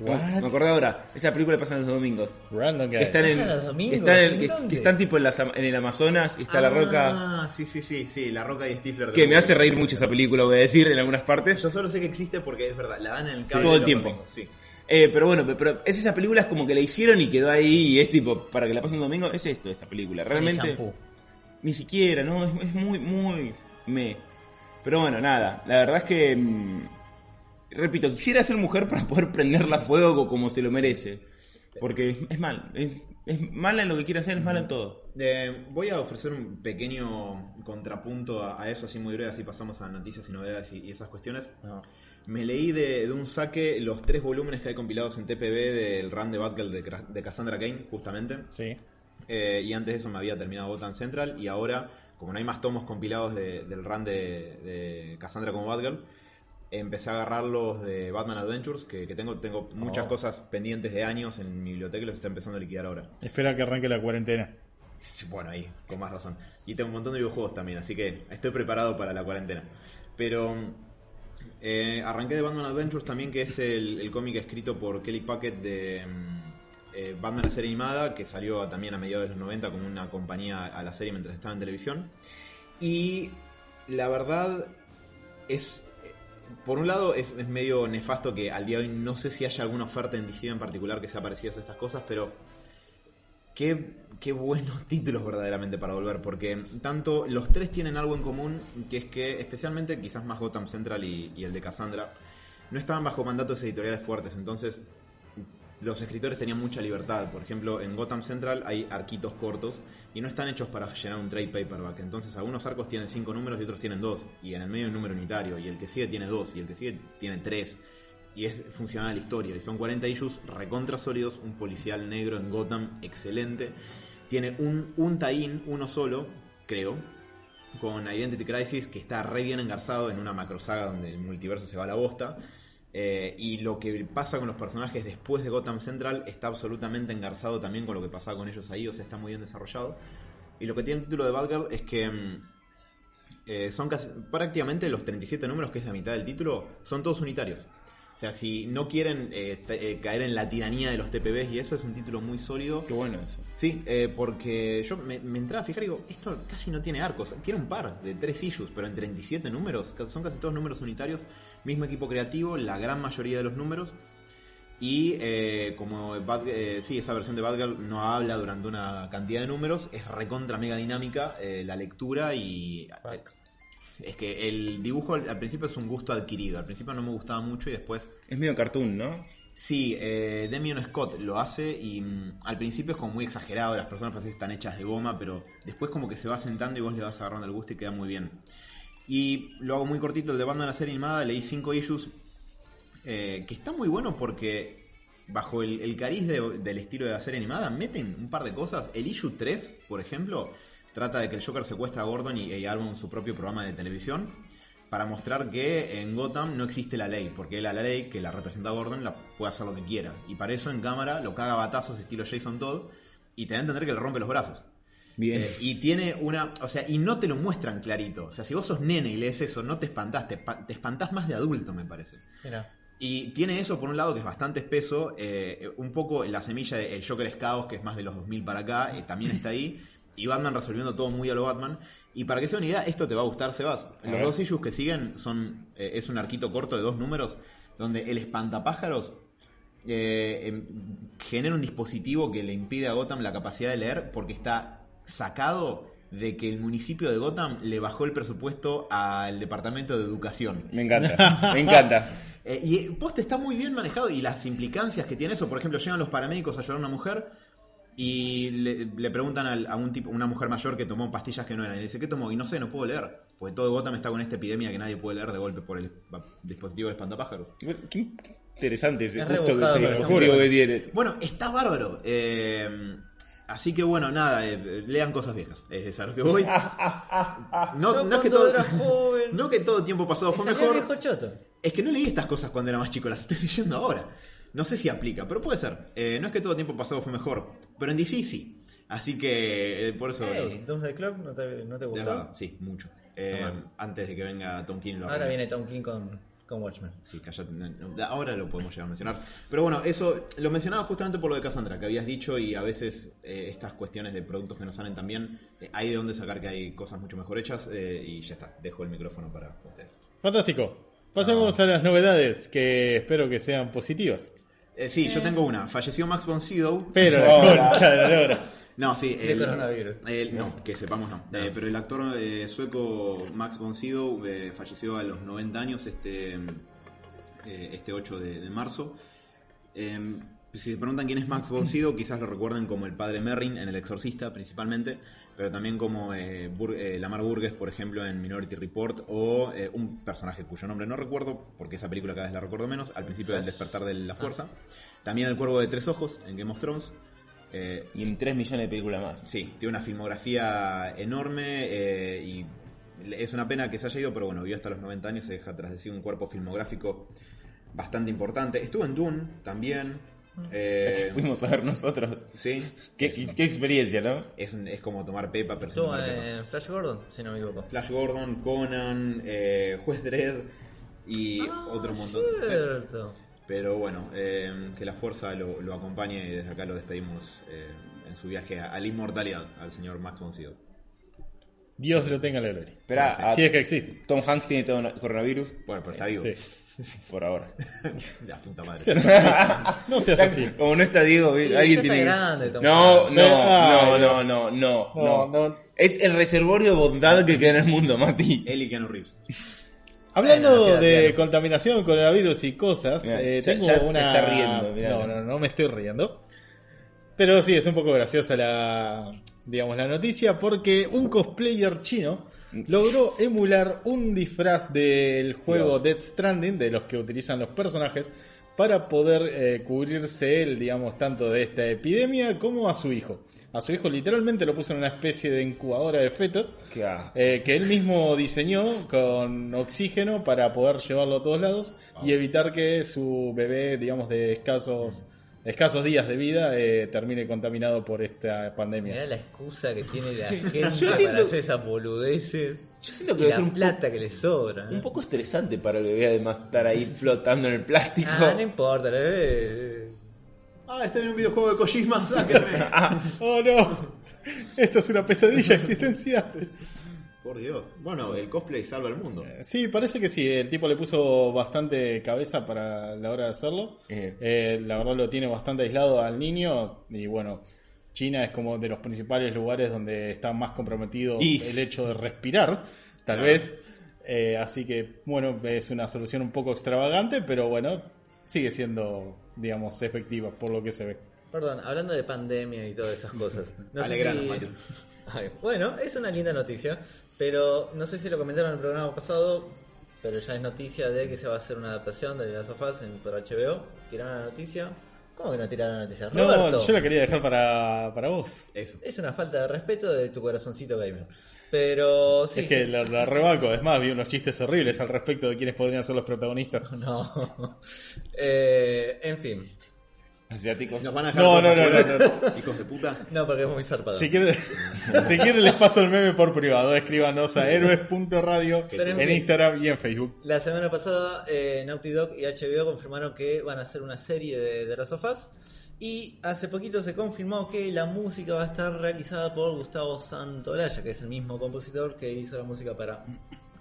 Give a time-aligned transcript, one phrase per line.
[0.00, 0.40] What?
[0.40, 2.30] me acordé ahora, esa película pasa en los domingos.
[2.50, 2.96] Random guy.
[2.98, 3.98] Que están en, ¿Pasa los domingos?
[3.98, 7.10] están en- ¿En que, están tipo en, las- en el Amazonas y está La Roca.
[7.12, 9.12] Ah, sí, sí, sí, sí, La Roca y Stifler.
[9.12, 11.62] Que me hace reír mucho esa película, voy a decir, en algunas partes.
[11.62, 13.76] Yo solo sé que existe porque es verdad, la dan en el Sí, cable todo
[13.76, 14.08] el tiempo.
[14.08, 14.48] domingos, sí.
[14.88, 17.88] Eh, pero bueno, pero es esa película es como que la hicieron y quedó ahí
[17.88, 20.24] y es tipo, para que la pasen un domingo, es esto, esta película.
[20.24, 20.76] Realmente,
[21.62, 22.42] ni siquiera, ¿no?
[22.44, 23.54] Es, es muy, muy
[23.86, 24.16] me.
[24.82, 26.88] Pero bueno, nada, la verdad es que, mm,
[27.70, 31.20] repito, quisiera ser mujer para poder prenderla a fuego co- como se lo merece.
[31.80, 32.90] Porque es mal, es,
[33.26, 35.04] es mala en lo que quiere hacer, es mala en todo.
[35.18, 39.80] Eh, voy a ofrecer un pequeño contrapunto a, a eso, así muy breve, así pasamos
[39.80, 41.48] a noticias y novedades y, y esas cuestiones.
[41.62, 41.82] No.
[42.26, 45.40] Me leí de, de un saque los tres volúmenes que hay compilados en TPB
[45.72, 48.38] del run de Batgirl de, Cassandra Kane, justamente.
[48.54, 48.76] Sí.
[49.28, 51.36] Eh, y antes de eso me había terminado Gotham Central.
[51.40, 54.12] Y ahora, como no hay más tomos compilados de- del run de,
[54.64, 56.04] de Cassandra como Batgirl,
[56.70, 60.08] empecé a agarrar los de Batman Adventures, que, que tengo, tengo muchas Oh.
[60.08, 63.10] cosas pendientes de años en mi biblioteca y los está empezando a liquidar ahora.
[63.20, 64.50] Espera que arranque la cuarentena.
[65.30, 66.36] Bueno, ahí, con más razón.
[66.66, 69.64] Y tengo un montón de videojuegos también, así que estoy preparado para la cuarentena.
[70.16, 70.54] Pero
[71.60, 75.54] eh, arranqué de Batman Adventures también, que es el, el cómic escrito por Kelly Packet
[75.62, 76.40] de mm,
[76.94, 80.10] eh, Batman la serie animada, que salió también a mediados de los 90 como una
[80.10, 82.10] compañía a la serie mientras estaba en televisión.
[82.78, 83.30] Y
[83.88, 84.66] la verdad
[85.48, 85.86] es...
[86.64, 89.64] Por un lado es, medio nefasto que al día de hoy no sé si haya
[89.64, 92.50] alguna oferta en DC en particular que sea parecida a estas cosas, pero
[93.52, 98.60] Qué, qué buenos títulos verdaderamente para volver, porque tanto los tres tienen algo en común,
[98.88, 102.14] que es que especialmente quizás más Gotham Central y el de Cassandra,
[102.70, 104.80] no estaban bajo mandatos editoriales fuertes, entonces
[105.80, 107.30] los escritores tenían mucha libertad.
[107.30, 109.80] Por ejemplo, en Gotham Central hay arquitos cortos
[110.14, 112.00] y no están hechos para llenar un trade paperback.
[112.00, 114.88] Entonces algunos arcos tienen cinco números y otros tienen dos, y en el medio hay
[114.88, 117.76] un número unitario, y el que sigue tiene dos, y el que sigue tiene tres
[118.34, 119.56] y es funcional la historia.
[119.56, 123.72] Y son 40 issues recontra sólidos, un policial negro en Gotham excelente.
[124.28, 126.26] Tiene un, un tie-in, uno solo,
[126.66, 126.96] creo,
[127.80, 131.66] con Identity Crisis, que está re bien engarzado en una macro saga donde el multiverso
[131.66, 132.38] se va a la bosta.
[132.92, 137.60] Eh, y lo que pasa con los personajes después de Gotham Central está absolutamente engarzado
[137.60, 139.96] también con lo que pasaba con ellos ahí, o sea, está muy bien desarrollado.
[140.58, 142.42] Y lo que tiene el título de Batgirl es que mm,
[143.46, 147.20] eh, son casi, prácticamente los 37 números, que es la mitad del título, son todos
[147.20, 147.60] unitarios.
[148.16, 151.58] O sea, si no quieren eh, eh, caer en la tiranía de los TPBs y
[151.58, 152.84] eso, es un título muy sólido.
[152.84, 153.40] Qué bueno eso.
[153.56, 157.00] Sí, eh, porque yo me, me entraba a fijar y digo, esto casi no tiene
[157.00, 157.34] arcos.
[157.42, 161.22] Tiene un par de tres issues, pero en 37 números, son casi todos números unitarios.
[161.64, 163.92] Mismo equipo creativo, la gran mayoría de los números.
[164.80, 169.42] Y eh, como Bad- eh, sí, esa versión de Batgirl no habla durante una cantidad
[169.42, 172.88] de números, es recontra mega dinámica eh, la lectura y...
[174.02, 176.58] Es que el dibujo al, al principio es un gusto adquirido.
[176.58, 179.26] Al principio no me gustaba mucho y después Es medio cartoon, ¿no?
[179.54, 183.88] Sí, eh, Demian Scott lo hace y mm, al principio es como muy exagerado, las
[183.88, 186.94] personas que están hechas de goma, pero después como que se va sentando y vos
[186.94, 188.30] le vas agarrando el gusto y queda muy bien.
[189.12, 192.08] Y lo hago muy cortito, el de Batman la serie animada, leí 5 issues,
[193.04, 194.88] eh, que está muy bueno porque
[195.26, 198.88] bajo el, cariz de- del estilo de la serie animada meten un par de cosas.
[198.94, 200.52] El issue 3, por ejemplo,
[200.94, 203.72] trata de que el Joker secuestra a Gordon y, y arma su propio programa de
[203.72, 204.28] televisión
[204.90, 208.30] para mostrar que en Gotham no existe la ley, porque la, la ley que la
[208.30, 210.12] representa Gordon la puede hacer lo que quiera.
[210.28, 212.82] Y para eso en cámara lo caga a batazos estilo Jason Todd
[213.34, 214.62] y te da a entender que le rompe los brazos.
[215.16, 215.42] Bien.
[215.42, 216.54] Eh, y tiene una.
[216.62, 218.26] O sea, y no te lo muestran clarito.
[218.26, 221.12] O sea, si vos sos nene y lees eso, no te espantás, te, te espantás
[221.12, 222.16] más de adulto, me parece.
[222.44, 222.72] Mira.
[222.98, 225.14] Y tiene eso, por un lado, que es bastante espeso.
[225.18, 228.14] eh, un poco la semilla de El Joker es Caos, que es más de los
[228.14, 229.82] 2000 para acá, eh, también está ahí.
[230.16, 231.78] Y Batman resolviendo todo muy a lo Batman.
[232.12, 233.86] Y para que sea una idea, esto te va a gustar, Sebas.
[234.04, 237.38] Los dos issues que siguen son es un arquito corto de dos números,
[237.78, 239.12] donde el espantapájaros
[239.86, 240.66] em,
[241.20, 244.79] genera un dispositivo que le impide a Gotham la capacidad de leer porque está
[245.10, 250.64] sacado de que el municipio de Gotham le bajó el presupuesto al departamento de educación.
[250.72, 252.08] Me encanta, me encanta.
[252.42, 255.78] Eh, y post está muy bien manejado y las implicancias que tiene eso, por ejemplo,
[255.78, 257.32] llegan los paramédicos a ayudar a una mujer
[257.96, 261.54] Y le, le preguntan al- a un tipo, una mujer mayor que tomó pastillas que
[261.54, 261.74] no eran.
[261.76, 262.32] Y le dice, ¿qué tomó?
[262.32, 263.20] Y no sé, no puedo leer.
[263.38, 265.92] Porque todo Gotham está con esta epidemia que nadie puede leer de golpe por el
[266.42, 267.48] dispositivo del espantapájaros.
[267.58, 268.06] Qué
[268.56, 270.38] interesante ese Es justo pero está bueno.
[270.38, 270.84] que tiene.
[270.94, 272.00] Bueno, está bárbaro.
[272.04, 272.96] Eh,
[273.50, 275.62] así que bueno, nada, eh, lean cosas viejas.
[275.70, 276.46] Es a lo que voy.
[277.76, 279.30] No, no es que todo, era joven.
[279.32, 280.72] no que todo tiempo pasado fue mejor.
[280.74, 281.32] viejo choto.
[281.62, 284.08] Es que no leí estas cosas cuando era más chico, las estoy leyendo ahora.
[284.52, 285.92] No sé si aplica, pero puede ser.
[285.94, 288.64] Eh, no es que todo tiempo pasado fue mejor, pero en DC sí.
[288.88, 290.24] Así que eh, por eso...
[290.28, 292.04] Hey, Doomsday Clock no te, no te de gustó.
[292.04, 292.88] verdad, sí, mucho.
[293.14, 296.18] Eh, antes de que venga Tom King lo Ahora viene Tom King con,
[296.50, 296.90] con Watchmen.
[297.02, 297.48] Sí, callate,
[298.02, 299.20] ahora lo podemos llegar a mencionar.
[299.48, 302.62] Pero bueno, eso lo mencionaba justamente por lo de Cassandra, que habías dicho, y a
[302.62, 306.12] veces eh, estas cuestiones de productos que no salen tan bien, eh, hay de dónde
[306.12, 309.56] sacar que hay cosas mucho mejor hechas, eh, y ya está, dejo el micrófono para
[309.64, 309.96] ustedes.
[310.20, 310.76] Fantástico.
[311.14, 314.30] Pasemos a las novedades que espero que sean positivas.
[314.76, 315.68] Eh, sí, yo tengo una.
[315.68, 316.90] Falleció Max von Sydow.
[316.92, 318.52] Pero la concha de la lora.
[318.80, 319.14] No, sí.
[319.14, 319.96] De el- coronavirus.
[320.06, 321.22] el- no, que sepamos no.
[321.38, 325.86] Eh, pero el actor eh, sueco Max von Sydow eh, falleció a los 90 años
[325.86, 326.38] este,
[327.44, 328.96] este 8 de, de marzo.
[329.74, 330.16] Eh,
[330.54, 333.56] si se preguntan quién es Max von Sydow, quizás lo recuerden como el padre Merrin
[333.58, 334.98] en El Exorcista principalmente,
[335.36, 340.66] pero también como Bur- Lamar Burgess, por ejemplo, en Minority Report, o un personaje cuyo
[340.66, 343.84] nombre no recuerdo, porque esa película cada vez la recuerdo menos, al principio del despertar
[343.84, 344.48] de la fuerza.
[345.04, 346.92] También El Cuervo de Tres Ojos en Game of Thrones.
[347.52, 349.22] Eh, Y en 3 millones de películas más.
[349.28, 352.46] Sí, tiene una filmografía enorme eh, y
[353.14, 355.32] es una pena que se haya ido, pero bueno, vivió hasta los 90 años, se
[355.34, 357.08] deja tras de sí un cuerpo filmográfico
[357.74, 358.62] bastante importante.
[358.62, 359.98] Estuvo en Dune también.
[360.52, 362.24] eh, Fuimos a ver nosotros.
[362.34, 362.62] sí,
[362.96, 364.24] Qué, qué experiencia, ¿no?
[364.36, 367.62] es, un- es como tomar pepa, pero Estuvo en Flash Gordon, si no me equivoco.
[367.64, 370.42] Flash Gordon, Conan, eh, Juez Dredd
[371.06, 372.22] y Ah, otro montón.
[372.46, 373.14] Cierto.
[373.50, 377.66] Pero bueno, eh, que la fuerza lo, lo acompañe y desde acá lo despedimos eh,
[378.08, 380.54] en su viaje a, a la inmortalidad al señor Max von Sydow.
[381.76, 382.72] Dios lo tenga en la gloria.
[382.74, 384.02] Espera, a- Si es que existe.
[384.06, 386.22] Tom Hanks tiene todo el coronavirus Bueno, pero está vivo.
[386.22, 386.94] Sí.
[387.10, 387.50] por ahora.
[388.28, 388.94] La puta madre.
[389.88, 390.46] No seas así.
[390.56, 394.92] Como no está Diego, Sí, alguien tiene grande, Tom No, no, no, no, no, No,
[394.94, 395.26] no.
[395.26, 395.56] no.
[395.74, 398.44] Es el reservorio de bondad que queda en el mundo, Mati.
[398.46, 399.16] Él y Keanu Reeves.
[400.12, 401.16] Hablando Bueno, de claro.
[401.16, 404.00] contaminación, coronavirus y cosas, Mira, eh, ya- tengo ya se una.
[404.16, 404.90] está riendo, mirá.
[404.90, 406.22] no, no, no me estoy riendo.
[407.16, 409.12] Pero sí, es un poco graciosa la,
[409.44, 412.26] digamos, la noticia porque un cosplayer chino
[412.66, 415.82] logró emular un disfraz del juego Dios.
[415.82, 418.10] Death Stranding, de los que utilizan los personajes,
[418.56, 423.20] para poder eh, cubrirse él, digamos, tanto de esta epidemia como a su hijo.
[423.52, 426.50] A su hijo literalmente lo puso en una especie de incubadora de feto
[427.16, 432.52] eh, que él mismo diseñó con oxígeno para poder llevarlo a todos lados y evitar
[432.52, 435.04] que su bebé, digamos, de escasos,
[435.44, 438.92] escasos días de vida eh, termine contaminado por esta pandemia.
[438.92, 442.58] Mirá la excusa que tiene la gente para siento- hacer esas boludeces.
[442.82, 444.64] Yo siento que y debe la ser un, plata que le sobra.
[444.70, 444.74] ¿eh?
[444.74, 448.08] un poco estresante para el bebé además estar ahí flotando en el plástico.
[448.10, 449.69] Ah, no importa, la bebé.
[450.72, 452.46] Ah, está en un videojuego de Kojima, sáquenme.
[453.20, 454.00] ¡Oh no!
[454.56, 456.24] Esto es una pesadilla existencial.
[457.24, 457.64] Por Dios.
[457.80, 459.24] Bueno, el cosplay salva el mundo.
[459.42, 460.26] Sí, parece que sí.
[460.28, 463.78] El tipo le puso bastante cabeza para la hora de hacerlo.
[463.88, 464.16] Eh.
[464.20, 466.84] Eh, la verdad lo tiene bastante aislado al niño.
[466.88, 467.42] Y bueno,
[467.92, 471.94] China es como de los principales lugares donde está más comprometido Y- el hecho de
[471.94, 472.64] respirar.
[473.04, 473.22] Tal Claro.
[473.24, 473.54] vez.
[474.06, 477.82] Eh, así que, bueno, es una solución un poco extravagante, pero bueno,
[478.30, 480.96] sigue siendo, digamos, efectiva por lo que se ve.
[481.32, 483.46] Perdón, hablando de pandemia y todas esas cosas.
[483.72, 484.48] No Alegranos, si- Mario.
[485.12, 486.78] Ay, Bueno, es una linda noticia,
[487.18, 489.48] pero no sé si lo comentaron en el programa pasado,
[490.00, 492.80] pero ya es noticia de que se va a hacer una adaptación de las sofás
[492.82, 493.64] en, por HBO.
[493.90, 494.70] ¿Tiraron la noticia?
[495.16, 496.10] ¿Cómo que no tiraron la noticia?
[496.12, 498.44] No, Roberto, yo la quería dejar para, para vos.
[498.54, 498.78] Eso.
[498.80, 501.06] es una falta de respeto de tu corazoncito gamer.
[501.50, 502.40] Pero sí.
[502.40, 502.70] es que sí.
[502.70, 503.52] la, la rebanco.
[503.52, 506.62] Es más, vi unos chistes horribles al respecto de quiénes podrían ser los protagonistas.
[506.80, 507.58] No.
[508.16, 509.50] Eh, en fin.
[510.28, 510.80] Asiáticos.
[510.82, 512.96] Nos van a dejar No, no, no, afuera, no, Hijos de puta.
[513.10, 513.98] No, porque es muy zarpado.
[513.98, 514.36] Si quieren,
[515.08, 516.74] si quieren les paso el meme por privado.
[516.76, 519.10] Escríbanos a héroes.radio en en.
[519.10, 520.20] Instagram y en Facebook.
[520.22, 524.38] La semana pasada eh, Naughty Dog y HBO confirmaron que van a hacer una serie
[524.38, 525.18] de, de Last of Us.
[525.82, 530.82] Y hace poquito se confirmó que la música va a estar realizada por Gustavo Santolaya,
[530.82, 533.02] que es el mismo compositor que hizo la música para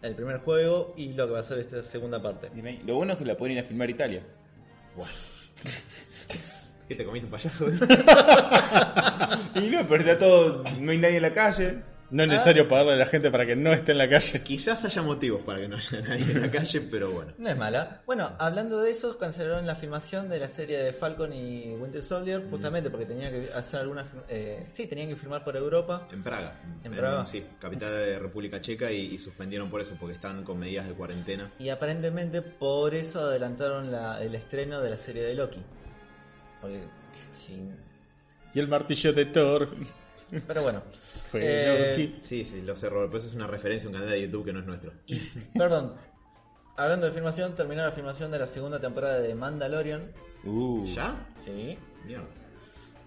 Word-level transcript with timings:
el 0.02 0.16
primer 0.16 0.40
juego 0.40 0.94
y 0.98 1.14
lo 1.14 1.28
que 1.28 1.34
va 1.34 1.40
a 1.40 1.44
ser 1.44 1.60
esta 1.60 1.82
segunda 1.82 2.22
parte. 2.22 2.52
Lo 2.86 2.96
bueno 2.96 3.14
es 3.14 3.20
que 3.20 3.24
la 3.24 3.38
pueden 3.38 3.56
ir 3.56 3.64
a 3.64 3.66
filmar 3.66 3.88
a 3.88 3.92
Italia. 3.92 4.24
Bueno. 4.98 5.14
¿Qué 6.90 6.96
te 6.96 7.06
comiste 7.06 7.26
un 7.26 7.32
payaso? 7.32 7.68
Y 9.56 9.70
no, 9.70 9.88
pero 9.88 10.02
está 10.02 10.18
todo. 10.18 10.64
No 10.80 10.92
hay 10.92 10.98
nadie 10.98 11.18
en 11.18 11.22
la 11.22 11.32
calle. 11.32 11.84
No 12.12 12.24
es 12.24 12.30
necesario 12.30 12.68
pagarle 12.68 12.94
a 12.94 12.96
la 12.96 13.06
gente 13.06 13.30
para 13.30 13.46
que 13.46 13.56
no 13.56 13.72
esté 13.72 13.92
en 13.92 14.00
la 14.00 14.10
calle. 14.10 14.42
Quizás 14.42 14.84
haya 14.84 15.02
motivos 15.04 15.44
para 15.44 15.60
que 15.60 15.68
no 15.68 15.76
haya 15.78 16.02
nadie 16.02 16.24
en 16.32 16.42
la 16.42 16.50
calle, 16.52 16.82
pero 16.82 17.12
bueno. 17.12 17.34
No 17.38 17.50
es 17.50 17.56
mala. 17.58 18.02
Bueno, 18.08 18.32
hablando 18.40 18.80
de 18.82 18.92
eso, 18.92 19.18
cancelaron 19.18 19.68
la 19.68 19.76
filmación 19.76 20.28
de 20.28 20.40
la 20.40 20.48
serie 20.50 20.80
de 20.80 20.92
Falcon 20.92 21.32
y 21.34 21.76
Winter 21.76 22.02
Soldier, 22.02 22.44
justamente 22.50 22.90
porque 22.90 23.06
tenían 23.06 23.32
que 23.32 23.54
hacer 23.54 23.82
algunas. 23.82 24.08
Eh, 24.28 24.68
sí, 24.74 24.88
tenían 24.88 25.08
que 25.10 25.16
filmar 25.16 25.44
por 25.44 25.56
Europa. 25.56 26.08
En 26.12 26.24
Praga. 26.24 26.56
¿En 26.84 26.92
Praga? 26.94 27.28
Sí, 27.28 27.46
capital 27.62 27.92
de 27.92 28.18
República 28.20 28.60
Checa 28.60 28.92
y, 28.92 29.14
y 29.14 29.18
suspendieron 29.20 29.70
por 29.70 29.82
eso, 29.82 29.96
porque 30.00 30.16
están 30.16 30.44
con 30.44 30.58
medidas 30.58 30.88
de 30.88 30.94
cuarentena. 30.94 31.52
Y 31.60 31.70
aparentemente 31.70 32.42
por 32.42 32.96
eso 32.96 33.20
adelantaron 33.22 33.92
la- 33.92 34.22
el 34.24 34.34
estreno 34.34 34.82
de 34.82 34.90
la 34.90 34.98
serie 34.98 35.22
de 35.24 35.36
Loki. 35.36 35.60
Porque, 36.60 36.82
sí. 37.34 37.58
Y 38.54 38.60
el 38.60 38.68
martillo 38.68 39.14
de 39.14 39.26
Thor. 39.26 39.70
Pero 40.48 40.64
bueno. 40.64 40.82
Fue 41.32 41.42
Eh. 41.44 42.20
Sí, 42.24 42.46
sí, 42.46 42.62
lo 42.62 42.76
sé, 42.76 42.90
Robert, 42.90 43.10
pero 43.12 43.20
eso 43.20 43.30
es 43.30 43.36
una 43.36 43.48
referencia 43.48 43.88
a 43.88 43.92
un 43.92 43.94
canal 43.94 44.10
de 44.10 44.22
YouTube 44.22 44.46
que 44.46 44.54
no 44.54 44.60
es 44.60 44.66
nuestro. 44.66 44.92
Perdón. 45.58 45.96
Hablando 46.78 47.08
de 47.08 47.12
filmación, 47.12 47.56
terminó 47.56 47.84
la 47.84 47.92
filmación 47.92 48.32
de 48.32 48.40
la 48.40 48.48
segunda 48.48 48.80
temporada 48.80 49.20
de 49.20 49.36
Mandalorian. 49.36 50.12
Uh. 50.46 50.86
¿Ya? 50.86 51.28
Sí. 51.44 51.78
Mierda. 52.06 52.26